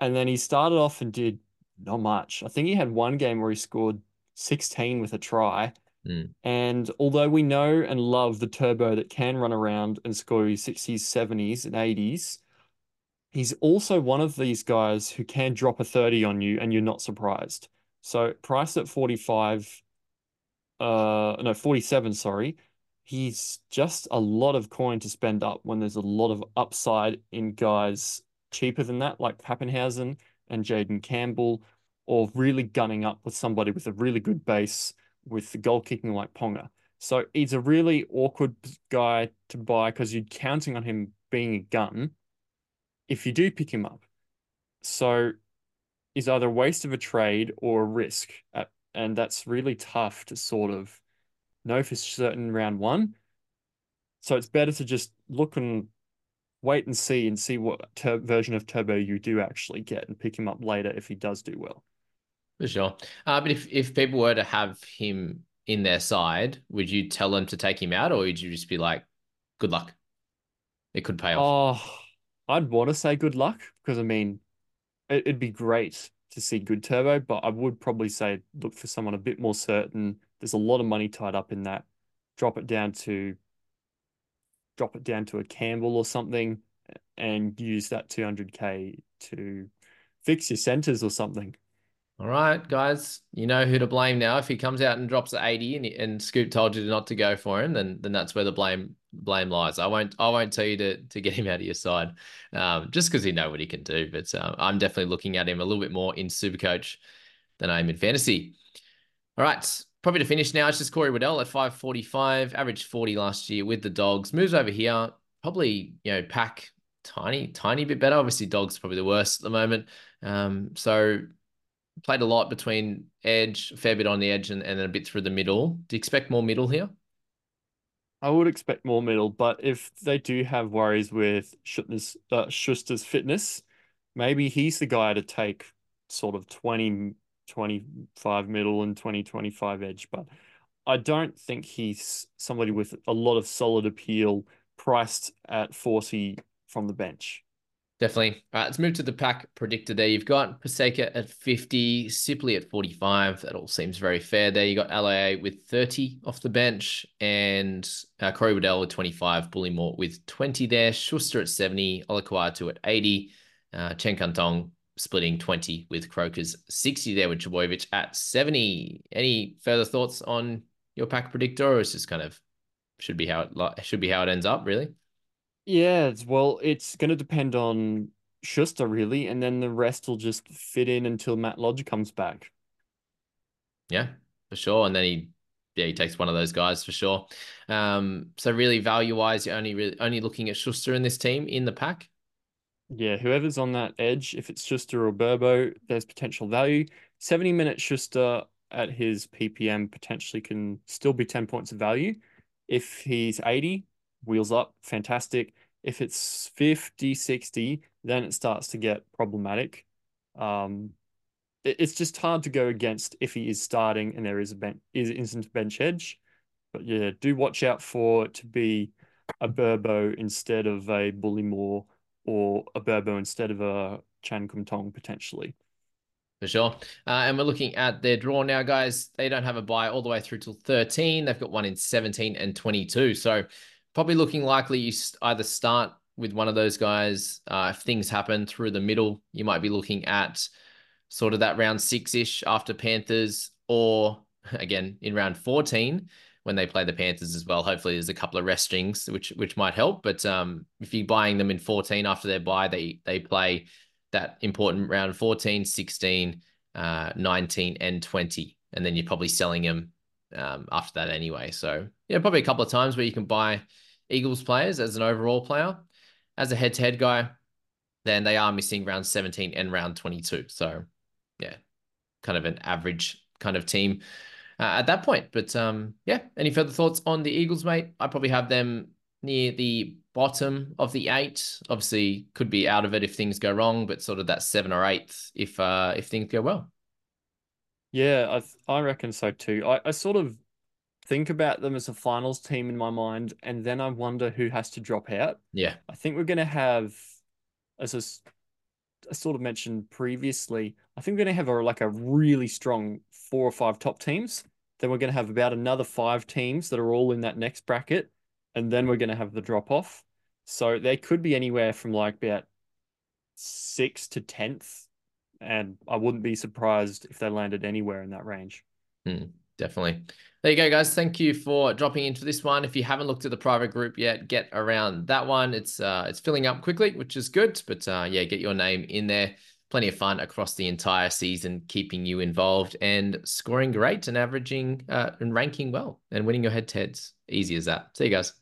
And 0.00 0.14
then 0.14 0.26
he 0.26 0.36
started 0.36 0.76
off 0.76 1.00
and 1.00 1.12
did 1.12 1.38
not 1.82 2.00
much. 2.00 2.42
I 2.44 2.48
think 2.48 2.68
he 2.68 2.74
had 2.74 2.90
one 2.90 3.16
game 3.16 3.40
where 3.40 3.50
he 3.50 3.56
scored 3.56 4.00
16 4.34 5.00
with 5.00 5.12
a 5.12 5.18
try. 5.18 5.72
Mm. 6.06 6.30
And 6.42 6.90
although 6.98 7.28
we 7.28 7.42
know 7.42 7.80
and 7.80 8.00
love 8.00 8.40
the 8.40 8.46
turbo 8.46 8.96
that 8.96 9.10
can 9.10 9.36
run 9.36 9.52
around 9.52 10.00
and 10.04 10.16
score 10.16 10.46
his 10.46 10.64
60s, 10.64 11.00
70s, 11.00 11.64
and 11.64 11.74
80s, 11.74 12.38
he's 13.30 13.52
also 13.54 14.00
one 14.00 14.20
of 14.20 14.36
these 14.36 14.62
guys 14.62 15.10
who 15.10 15.24
can 15.24 15.54
drop 15.54 15.80
a 15.80 15.84
30 15.84 16.24
on 16.24 16.40
you 16.40 16.58
and 16.60 16.72
you're 16.72 16.82
not 16.82 17.02
surprised. 17.02 17.68
So 18.00 18.34
priced 18.42 18.76
at 18.76 18.88
45, 18.88 19.82
uh, 20.80 21.36
no, 21.40 21.54
47, 21.54 22.14
sorry. 22.14 22.56
He's 23.04 23.60
just 23.70 24.08
a 24.10 24.18
lot 24.18 24.54
of 24.54 24.70
coin 24.70 25.00
to 25.00 25.08
spend 25.08 25.42
up 25.42 25.60
when 25.62 25.78
there's 25.78 25.96
a 25.96 26.00
lot 26.00 26.32
of 26.32 26.44
upside 26.56 27.20
in 27.30 27.54
guys 27.54 28.22
cheaper 28.50 28.82
than 28.82 29.00
that, 29.00 29.20
like 29.20 29.42
Papenhuyzen 29.42 30.18
and 30.48 30.64
Jayden 30.64 31.02
Campbell, 31.02 31.62
or 32.06 32.30
really 32.34 32.62
gunning 32.62 33.04
up 33.04 33.20
with 33.24 33.34
somebody 33.34 33.70
with 33.70 33.86
a 33.86 33.92
really 33.92 34.20
good 34.20 34.44
base, 34.44 34.92
with 35.26 35.52
the 35.52 35.58
goal 35.58 35.80
kicking 35.80 36.12
like 36.12 36.34
Ponga. 36.34 36.68
So 36.98 37.24
he's 37.34 37.52
a 37.52 37.60
really 37.60 38.04
awkward 38.10 38.54
guy 38.90 39.30
to 39.48 39.58
buy 39.58 39.90
because 39.90 40.14
you're 40.14 40.24
counting 40.24 40.76
on 40.76 40.82
him 40.84 41.12
being 41.30 41.54
a 41.54 41.58
gun 41.60 42.10
if 43.08 43.26
you 43.26 43.32
do 43.32 43.50
pick 43.50 43.72
him 43.72 43.84
up. 43.84 44.04
So 44.82 45.32
is 46.14 46.28
either 46.28 46.46
a 46.46 46.50
waste 46.50 46.84
of 46.84 46.92
a 46.92 46.98
trade 46.98 47.52
or 47.56 47.82
a 47.82 47.86
risk. 47.86 48.30
At, 48.52 48.70
and 48.94 49.16
that's 49.16 49.46
really 49.46 49.74
tough 49.74 50.24
to 50.26 50.36
sort 50.36 50.70
of 50.70 51.00
know 51.64 51.82
for 51.82 51.94
certain 51.94 52.52
round 52.52 52.78
one. 52.78 53.14
So 54.20 54.36
it's 54.36 54.48
better 54.48 54.72
to 54.72 54.84
just 54.84 55.12
look 55.28 55.56
and 55.56 55.88
wait 56.62 56.86
and 56.86 56.96
see 56.96 57.26
and 57.26 57.38
see 57.38 57.58
what 57.58 57.80
version 57.98 58.54
of 58.54 58.66
Turbo 58.66 58.94
you 58.94 59.18
do 59.18 59.40
actually 59.40 59.80
get 59.80 60.06
and 60.08 60.18
pick 60.18 60.38
him 60.38 60.48
up 60.48 60.62
later 60.62 60.92
if 60.94 61.08
he 61.08 61.14
does 61.14 61.42
do 61.42 61.54
well. 61.56 61.82
For 62.62 62.68
sure. 62.68 62.96
Uh, 63.26 63.40
but 63.40 63.50
if, 63.50 63.66
if 63.72 63.92
people 63.92 64.20
were 64.20 64.36
to 64.36 64.44
have 64.44 64.80
him 64.84 65.40
in 65.66 65.82
their 65.82 65.98
side, 65.98 66.62
would 66.68 66.88
you 66.88 67.08
tell 67.08 67.28
them 67.28 67.44
to 67.46 67.56
take 67.56 67.82
him 67.82 67.92
out 67.92 68.12
or 68.12 68.18
would 68.18 68.40
you 68.40 68.52
just 68.52 68.68
be 68.68 68.78
like, 68.78 69.02
good 69.58 69.72
luck? 69.72 69.92
It 70.94 71.00
could 71.00 71.18
pay 71.18 71.34
off. 71.34 71.82
Oh, 71.84 72.54
I'd 72.54 72.70
want 72.70 72.86
to 72.86 72.94
say 72.94 73.16
good 73.16 73.34
luck 73.34 73.60
because 73.82 73.98
I 73.98 74.04
mean, 74.04 74.38
it, 75.08 75.24
it'd 75.26 75.40
be 75.40 75.50
great 75.50 76.08
to 76.30 76.40
see 76.40 76.60
good 76.60 76.84
turbo, 76.84 77.18
but 77.18 77.38
I 77.38 77.48
would 77.48 77.80
probably 77.80 78.08
say 78.08 78.42
look 78.54 78.74
for 78.74 78.86
someone 78.86 79.14
a 79.14 79.18
bit 79.18 79.40
more 79.40 79.56
certain. 79.56 80.20
There's 80.38 80.52
a 80.52 80.56
lot 80.56 80.78
of 80.78 80.86
money 80.86 81.08
tied 81.08 81.34
up 81.34 81.50
in 81.50 81.64
that. 81.64 81.84
Drop 82.36 82.58
it 82.58 82.68
down 82.68 82.92
to 82.92 83.34
drop 84.76 84.94
it 84.94 85.02
down 85.02 85.24
to 85.24 85.40
a 85.40 85.44
Campbell 85.44 85.96
or 85.96 86.04
something 86.04 86.58
and 87.18 87.58
use 87.60 87.88
that 87.88 88.08
200k 88.08 89.00
to 89.18 89.68
fix 90.22 90.48
your 90.48 90.58
centers 90.58 91.02
or 91.02 91.10
something. 91.10 91.56
All 92.22 92.28
right, 92.28 92.66
guys, 92.68 93.18
you 93.34 93.48
know 93.48 93.64
who 93.64 93.80
to 93.80 93.86
blame 93.88 94.20
now. 94.20 94.38
If 94.38 94.46
he 94.46 94.56
comes 94.56 94.80
out 94.80 94.96
and 94.96 95.08
drops 95.08 95.34
at 95.34 95.44
80 95.44 95.76
and, 95.76 95.86
and 95.86 96.22
Scoop 96.22 96.52
told 96.52 96.76
you 96.76 96.84
not 96.84 97.08
to 97.08 97.16
go 97.16 97.34
for 97.34 97.60
him, 97.60 97.72
then 97.72 97.98
then 98.00 98.12
that's 98.12 98.32
where 98.32 98.44
the 98.44 98.52
blame 98.52 98.94
blame 99.12 99.50
lies. 99.50 99.80
I 99.80 99.88
won't 99.88 100.14
I 100.20 100.28
won't 100.28 100.52
tell 100.52 100.64
you 100.64 100.76
to 100.76 101.02
to 101.02 101.20
get 101.20 101.32
him 101.32 101.48
out 101.48 101.56
of 101.56 101.62
your 101.62 101.74
side, 101.74 102.12
um, 102.52 102.92
just 102.92 103.10
because 103.10 103.26
you 103.26 103.32
know 103.32 103.50
what 103.50 103.58
he 103.58 103.66
can 103.66 103.82
do. 103.82 104.08
But 104.08 104.32
uh, 104.36 104.54
I'm 104.56 104.78
definitely 104.78 105.10
looking 105.10 105.36
at 105.36 105.48
him 105.48 105.60
a 105.60 105.64
little 105.64 105.82
bit 105.82 105.90
more 105.90 106.14
in 106.14 106.28
Supercoach 106.28 106.98
than 107.58 107.70
I 107.70 107.80
am 107.80 107.90
in 107.90 107.96
fantasy. 107.96 108.54
All 109.36 109.42
right, 109.42 109.82
probably 110.02 110.20
to 110.20 110.24
finish 110.24 110.54
now. 110.54 110.68
It's 110.68 110.78
just 110.78 110.92
Corey 110.92 111.10
Waddell 111.10 111.40
at 111.40 111.48
545, 111.48 112.54
averaged 112.54 112.86
40 112.86 113.16
last 113.16 113.50
year 113.50 113.64
with 113.64 113.82
the 113.82 113.90
Dogs. 113.90 114.32
Moves 114.32 114.54
over 114.54 114.70
here, 114.70 115.10
probably 115.42 115.94
you 116.04 116.12
know 116.12 116.22
pack 116.22 116.70
tiny 117.02 117.48
tiny 117.48 117.84
bit 117.84 117.98
better. 117.98 118.14
Obviously, 118.14 118.46
Dogs 118.46 118.78
probably 118.78 118.98
the 118.98 119.04
worst 119.04 119.40
at 119.40 119.42
the 119.42 119.50
moment. 119.50 119.86
Um, 120.22 120.70
so 120.76 121.18
played 122.02 122.22
a 122.22 122.26
lot 122.26 122.50
between 122.50 123.06
edge, 123.24 123.72
fair 123.76 123.96
bit 123.96 124.06
on 124.06 124.20
the 124.20 124.30
edge, 124.30 124.50
and, 124.50 124.62
and 124.62 124.78
then 124.78 124.86
a 124.86 124.92
bit 124.92 125.06
through 125.06 125.22
the 125.22 125.30
middle. 125.30 125.78
Do 125.86 125.96
you 125.96 125.98
expect 125.98 126.30
more 126.30 126.42
middle 126.42 126.68
here? 126.68 126.88
I 128.20 128.30
would 128.30 128.46
expect 128.46 128.84
more 128.84 129.02
middle, 129.02 129.30
but 129.30 129.64
if 129.64 129.90
they 130.02 130.18
do 130.18 130.44
have 130.44 130.70
worries 130.70 131.10
with 131.10 131.54
Schuster's, 131.64 132.16
uh, 132.30 132.46
Schuster's 132.48 133.04
fitness, 133.04 133.62
maybe 134.14 134.48
he's 134.48 134.78
the 134.78 134.86
guy 134.86 135.12
to 135.12 135.22
take 135.22 135.66
sort 136.08 136.36
of 136.36 136.46
20, 136.48 137.14
25 137.48 138.48
middle 138.48 138.82
and 138.84 138.96
20, 138.96 139.24
25 139.24 139.82
edge. 139.82 140.08
But 140.12 140.26
I 140.86 140.98
don't 140.98 141.36
think 141.36 141.64
he's 141.64 142.26
somebody 142.36 142.70
with 142.70 142.94
a 143.08 143.12
lot 143.12 143.38
of 143.38 143.46
solid 143.46 143.86
appeal 143.86 144.46
priced 144.76 145.32
at 145.48 145.74
40 145.74 146.38
from 146.68 146.86
the 146.86 146.94
bench. 146.94 147.44
Definitely. 148.02 148.42
All 148.52 148.58
right, 148.58 148.64
let's 148.64 148.80
move 148.80 148.94
to 148.94 149.04
the 149.04 149.12
pack 149.12 149.46
predictor 149.54 149.94
there. 149.94 150.08
You've 150.08 150.24
got 150.24 150.60
Paseka 150.60 151.12
at 151.14 151.30
50, 151.30 152.08
Sipley 152.08 152.56
at 152.56 152.68
45. 152.68 153.42
That 153.42 153.54
all 153.54 153.68
seems 153.68 153.96
very 153.96 154.18
fair 154.18 154.50
there. 154.50 154.66
You 154.66 154.74
got 154.74 154.90
LAA 154.90 155.40
with 155.40 155.62
30 155.68 156.18
off 156.26 156.40
the 156.40 156.48
bench 156.48 157.06
and 157.20 157.88
uh, 158.18 158.32
Corey 158.32 158.54
Waddell 158.54 158.80
with 158.80 158.88
25, 158.88 159.52
Bullemor 159.52 159.96
with 159.98 160.26
20 160.26 160.66
there, 160.66 160.92
Schuster 160.92 161.40
at 161.40 161.48
70, 161.48 162.02
Olakau'atu 162.10 162.70
at 162.70 162.80
80, 162.82 163.30
uh, 163.72 163.94
Chan 163.94 164.16
Kum 164.16 164.32
Tong 164.32 164.72
splitting 164.96 165.38
20 165.38 165.86
with 165.88 166.10
Croker's 166.10 166.56
60 166.70 167.14
there 167.14 167.28
with 167.28 167.38
Trbojevic 167.38 167.86
at 167.92 168.16
70. 168.16 169.04
Any 169.12 169.58
further 169.62 169.84
thoughts 169.84 170.22
on 170.22 170.62
your 170.96 171.06
pack 171.06 171.30
predictor 171.30 171.74
or 171.74 171.78
is 171.78 171.92
just 171.92 172.08
kind 172.08 172.22
of 172.22 172.36
should 172.98 173.16
be 173.16 173.26
how 173.26 173.42
it 173.42 173.84
should 173.84 174.00
be 174.00 174.08
how 174.08 174.24
it 174.24 174.28
ends 174.28 174.44
up 174.44 174.66
really? 174.66 174.88
Yeah, 175.64 176.08
it's, 176.08 176.26
well, 176.26 176.58
it's 176.62 176.96
going 176.96 177.10
to 177.10 177.16
depend 177.16 177.54
on 177.54 178.08
Schuster 178.42 178.86
really, 178.86 179.28
and 179.28 179.42
then 179.42 179.60
the 179.60 179.70
rest 179.70 180.08
will 180.08 180.16
just 180.16 180.46
fit 180.48 180.88
in 180.88 181.06
until 181.06 181.36
Matt 181.36 181.58
Lodge 181.58 181.84
comes 181.84 182.10
back. 182.10 182.50
Yeah, 183.88 184.08
for 184.48 184.56
sure. 184.56 184.86
And 184.86 184.96
then 184.96 185.04
he, 185.04 185.28
yeah, 185.76 185.86
he 185.86 185.92
takes 185.92 186.18
one 186.18 186.28
of 186.28 186.34
those 186.34 186.52
guys 186.52 186.84
for 186.84 186.92
sure. 186.92 187.26
Um, 187.68 188.30
so 188.36 188.50
really 188.50 188.80
value 188.80 189.14
wise, 189.14 189.46
you're 189.46 189.56
only 189.56 189.74
really 189.74 189.98
only 190.00 190.20
looking 190.20 190.48
at 190.50 190.56
Schuster 190.56 190.94
in 190.94 191.02
this 191.02 191.18
team 191.18 191.46
in 191.46 191.64
the 191.64 191.72
pack. 191.72 192.08
Yeah, 192.94 193.16
whoever's 193.16 193.56
on 193.56 193.72
that 193.72 193.94
edge, 193.98 194.34
if 194.34 194.50
it's 194.50 194.64
Schuster 194.64 195.06
or 195.06 195.12
Burbo, 195.12 195.74
there's 195.88 196.04
potential 196.04 196.48
value. 196.48 196.86
70 197.18 197.52
minute 197.52 197.80
Schuster 197.80 198.42
at 198.70 198.90
his 198.90 199.26
PPM 199.26 199.90
potentially 199.90 200.40
can 200.40 200.80
still 200.86 201.12
be 201.12 201.24
10 201.24 201.46
points 201.46 201.72
of 201.72 201.78
value. 201.78 202.16
If 202.68 203.00
he's 203.00 203.40
80, 203.44 203.84
wheels 204.24 204.52
up, 204.52 204.74
fantastic. 204.82 205.54
If 205.82 206.00
it's 206.00 206.50
50, 206.54 207.14
60, 207.14 207.82
then 208.04 208.24
it 208.24 208.34
starts 208.34 208.68
to 208.68 208.78
get 208.78 209.02
problematic. 209.12 209.84
Um, 210.38 210.90
it, 211.64 211.76
it's 211.78 211.94
just 211.94 212.16
hard 212.16 212.44
to 212.44 212.50
go 212.50 212.68
against 212.68 213.16
if 213.20 213.34
he 213.34 213.48
is 213.48 213.62
starting 213.62 214.14
and 214.16 214.24
there 214.24 214.40
is 214.40 214.52
a 214.52 214.56
bench 214.56 214.78
is 214.94 215.10
instant 215.10 215.52
bench 215.52 215.80
edge. 215.80 216.18
But 216.72 216.84
yeah, 216.84 217.10
do 217.20 217.36
watch 217.36 217.62
out 217.62 217.82
for 217.82 218.26
it 218.26 218.34
to 218.34 218.46
be 218.46 218.92
a 219.40 219.48
Burbo 219.48 220.14
instead 220.14 220.66
of 220.66 220.88
a 220.88 221.10
Bully 221.10 221.42
Bullemor 221.42 221.84
or 222.24 222.64
a 222.74 222.80
Burbo 222.80 223.18
instead 223.18 223.50
of 223.50 223.60
a 223.60 224.00
Chan 224.22 224.48
Kum 224.48 224.64
Tong 224.64 224.92
potentially. 224.92 225.54
For 226.40 226.48
sure. 226.48 226.74
Uh, 227.06 227.22
and 227.26 227.38
we're 227.38 227.44
looking 227.44 227.76
at 227.76 228.02
their 228.02 228.16
draw 228.16 228.42
now, 228.42 228.64
guys. 228.64 229.10
They 229.16 229.28
don't 229.28 229.44
have 229.44 229.56
a 229.56 229.62
buy 229.62 229.88
all 229.88 230.02
the 230.02 230.08
way 230.08 230.20
through 230.20 230.38
till 230.38 230.54
13. 230.54 231.24
They've 231.24 231.38
got 231.38 231.52
one 231.52 231.64
in 231.64 231.76
17 231.76 232.34
and 232.34 232.56
22. 232.56 233.14
So 233.14 233.44
probably 233.94 234.14
looking 234.14 234.44
likely 234.44 234.78
you 234.78 234.92
either 235.22 235.42
start 235.42 235.92
with 236.16 236.32
one 236.32 236.48
of 236.48 236.54
those 236.54 236.76
guys. 236.76 237.40
Uh, 237.46 237.72
if 237.74 237.82
things 237.82 238.08
happen 238.08 238.46
through 238.46 238.70
the 238.70 238.80
middle, 238.80 239.22
you 239.32 239.44
might 239.44 239.62
be 239.62 239.68
looking 239.68 240.04
at 240.04 240.46
sort 241.08 241.34
of 241.34 241.40
that 241.40 241.58
round 241.58 241.80
six 241.80 242.14
ish 242.14 242.42
after 242.46 242.74
Panthers, 242.74 243.50
or 243.68 244.22
again 244.52 244.98
in 245.02 245.14
round 245.14 245.36
14 245.36 246.08
when 246.44 246.56
they 246.56 246.66
play 246.66 246.84
the 246.84 246.92
Panthers 246.92 247.34
as 247.34 247.46
well. 247.46 247.62
Hopefully, 247.62 247.94
there's 247.94 248.08
a 248.08 248.14
couple 248.14 248.38
of 248.38 248.44
restings 248.44 249.08
which 249.08 249.32
which 249.36 249.56
might 249.56 249.74
help. 249.74 250.02
But 250.02 250.24
um, 250.26 250.66
if 250.80 250.92
you're 250.92 251.06
buying 251.06 251.38
them 251.38 251.50
in 251.50 251.58
14 251.58 252.06
after 252.06 252.28
their 252.28 252.40
bye, 252.40 252.68
they 252.68 253.00
they 253.04 253.20
play 253.20 253.66
that 254.12 254.36
important 254.42 254.90
round 254.90 255.16
14, 255.16 255.64
16, 255.64 256.42
uh, 256.74 257.12
19, 257.16 257.76
and 257.80 258.02
20, 258.02 258.56
and 258.74 258.84
then 258.84 258.94
you're 258.94 259.06
probably 259.06 259.28
selling 259.28 259.62
them 259.62 259.91
um, 260.34 260.66
after 260.70 261.00
that 261.00 261.10
anyway. 261.10 261.50
So 261.50 261.88
yeah, 262.08 262.18
probably 262.18 262.40
a 262.40 262.44
couple 262.44 262.64
of 262.64 262.70
times 262.70 262.96
where 262.96 263.06
you 263.06 263.12
can 263.12 263.24
buy 263.24 263.62
Eagles 264.10 264.42
players 264.42 264.80
as 264.80 264.96
an 264.96 265.02
overall 265.02 265.44
player. 265.44 265.76
As 266.38 266.50
a 266.50 266.56
head 266.56 266.74
to 266.74 266.82
head 266.82 266.98
guy, 266.98 267.28
then 268.04 268.24
they 268.24 268.36
are 268.36 268.52
missing 268.52 268.84
round 268.84 269.06
17 269.06 269.52
and 269.54 269.70
round 269.70 269.96
22. 269.96 270.46
So 270.48 270.84
yeah, 271.38 271.54
kind 272.22 272.38
of 272.38 272.44
an 272.44 272.58
average 272.58 273.22
kind 273.38 273.56
of 273.56 273.66
team 273.66 274.00
uh, 274.58 274.78
at 274.78 274.86
that 274.86 275.02
point. 275.02 275.28
But 275.32 275.54
um, 275.56 275.94
yeah, 276.06 276.20
any 276.36 276.50
further 276.50 276.72
thoughts 276.72 277.02
on 277.06 277.22
the 277.22 277.30
Eagles, 277.30 277.64
mate? 277.64 277.88
I 278.00 278.06
probably 278.06 278.30
have 278.30 278.48
them 278.48 278.88
near 279.22 279.52
the 279.52 279.96
bottom 280.14 280.74
of 280.78 280.92
the 280.92 281.08
eight. 281.08 281.58
Obviously, 281.68 282.26
could 282.34 282.50
be 282.50 282.68
out 282.68 282.84
of 282.84 282.94
it 282.94 283.04
if 283.04 283.14
things 283.14 283.38
go 283.38 283.52
wrong, 283.52 283.86
but 283.86 284.02
sort 284.02 284.18
of 284.18 284.26
that 284.28 284.42
seven 284.42 284.72
or 284.72 284.84
eighth 284.84 285.30
if 285.34 285.58
uh, 285.60 285.94
if 285.96 286.08
things 286.08 286.30
go 286.30 286.40
well. 286.40 286.70
Yeah, 287.92 288.40
I 288.68 288.72
I 288.72 288.80
reckon 288.80 289.12
so 289.12 289.30
too. 289.30 289.62
I, 289.66 289.80
I 289.84 289.90
sort 289.90 290.16
of 290.16 290.34
think 291.06 291.30
about 291.30 291.60
them 291.60 291.74
as 291.74 291.88
a 291.88 291.94
finals 291.94 292.40
team 292.40 292.68
in 292.68 292.76
my 292.76 292.90
mind, 292.90 293.34
and 293.42 293.62
then 293.64 293.80
I 293.80 293.88
wonder 293.90 294.30
who 294.30 294.48
has 294.48 294.70
to 294.70 294.80
drop 294.80 295.10
out. 295.10 295.38
Yeah. 295.52 295.74
I 295.88 295.94
think 295.94 296.16
we're 296.16 296.24
going 296.24 296.38
to 296.38 296.44
have, 296.44 296.94
as 297.78 297.94
I, 297.94 299.10
I 299.10 299.14
sort 299.14 299.34
of 299.34 299.42
mentioned 299.42 299.90
previously, 299.90 300.76
I 300.96 301.00
think 301.00 301.14
we're 301.14 301.24
going 301.24 301.34
to 301.34 301.42
have 301.42 301.48
a, 301.48 301.62
like 301.62 301.80
a 301.80 301.88
really 301.88 302.48
strong 302.48 303.00
four 303.10 303.46
or 303.46 303.52
five 303.52 303.78
top 303.78 303.98
teams. 303.98 304.44
Then 304.78 304.90
we're 304.90 304.98
going 304.98 305.12
to 305.12 305.18
have 305.18 305.30
about 305.30 305.52
another 305.52 305.84
five 305.84 306.26
teams 306.26 306.70
that 306.70 306.80
are 306.80 306.92
all 306.92 307.12
in 307.12 307.20
that 307.22 307.38
next 307.38 307.66
bracket, 307.66 308.10
and 308.54 308.72
then 308.72 308.86
we're 308.86 308.96
going 308.96 309.08
to 309.08 309.16
have 309.16 309.32
the 309.32 309.42
drop 309.42 309.70
off. 309.70 310.02
So 310.44 310.78
they 310.78 310.96
could 310.96 311.22
be 311.22 311.34
anywhere 311.36 311.72
from 311.72 311.92
like 311.92 312.16
about 312.16 312.44
six 313.34 314.08
to 314.08 314.20
tenth, 314.20 314.86
and 315.42 315.76
I 315.88 315.96
wouldn't 315.96 316.22
be 316.22 316.34
surprised 316.34 317.06
if 317.10 317.18
they 317.18 317.28
landed 317.28 317.64
anywhere 317.64 318.02
in 318.02 318.10
that 318.10 318.24
range. 318.24 318.64
Hmm 319.06 319.24
definitely. 319.62 320.02
There 320.42 320.50
you 320.50 320.56
go, 320.56 320.68
guys. 320.68 320.92
Thank 320.92 321.20
you 321.20 321.34
for 321.34 321.72
dropping 321.72 322.04
into 322.04 322.24
this 322.24 322.42
one. 322.42 322.64
If 322.64 322.74
you 322.74 322.82
haven't 322.82 323.06
looked 323.06 323.24
at 323.24 323.30
the 323.30 323.36
private 323.36 323.70
group 323.70 323.96
yet, 323.96 324.26
get 324.26 324.48
around 324.52 325.06
that 325.06 325.26
one. 325.26 325.54
It's 325.54 325.78
uh, 325.78 326.06
it's 326.08 326.20
filling 326.20 326.46
up 326.46 326.62
quickly, 326.62 326.90
which 326.92 327.16
is 327.16 327.28
good. 327.28 327.62
But 327.66 327.86
uh, 327.86 328.06
yeah, 328.10 328.24
get 328.24 328.40
your 328.40 328.54
name 328.54 328.84
in 328.88 329.06
there. 329.06 329.36
plenty 329.70 329.88
of 329.88 329.94
fun 329.94 330.20
across 330.20 330.54
the 330.54 330.66
entire 330.66 331.10
season, 331.10 331.62
keeping 331.68 332.04
you 332.04 332.20
involved 332.20 332.76
and 332.80 333.20
scoring 333.24 333.70
great 333.70 334.08
and 334.08 334.18
averaging 334.18 334.82
uh, 334.88 335.10
and 335.20 335.32
ranking 335.32 335.70
well 335.70 336.00
and 336.10 336.26
winning 336.26 336.42
your 336.42 336.52
head 336.52 336.68
to 336.68 336.78
heads. 336.78 337.12
Easy 337.28 337.54
as 337.54 337.66
that. 337.66 337.96
See 337.96 338.04
you 338.04 338.10
guys. 338.10 338.41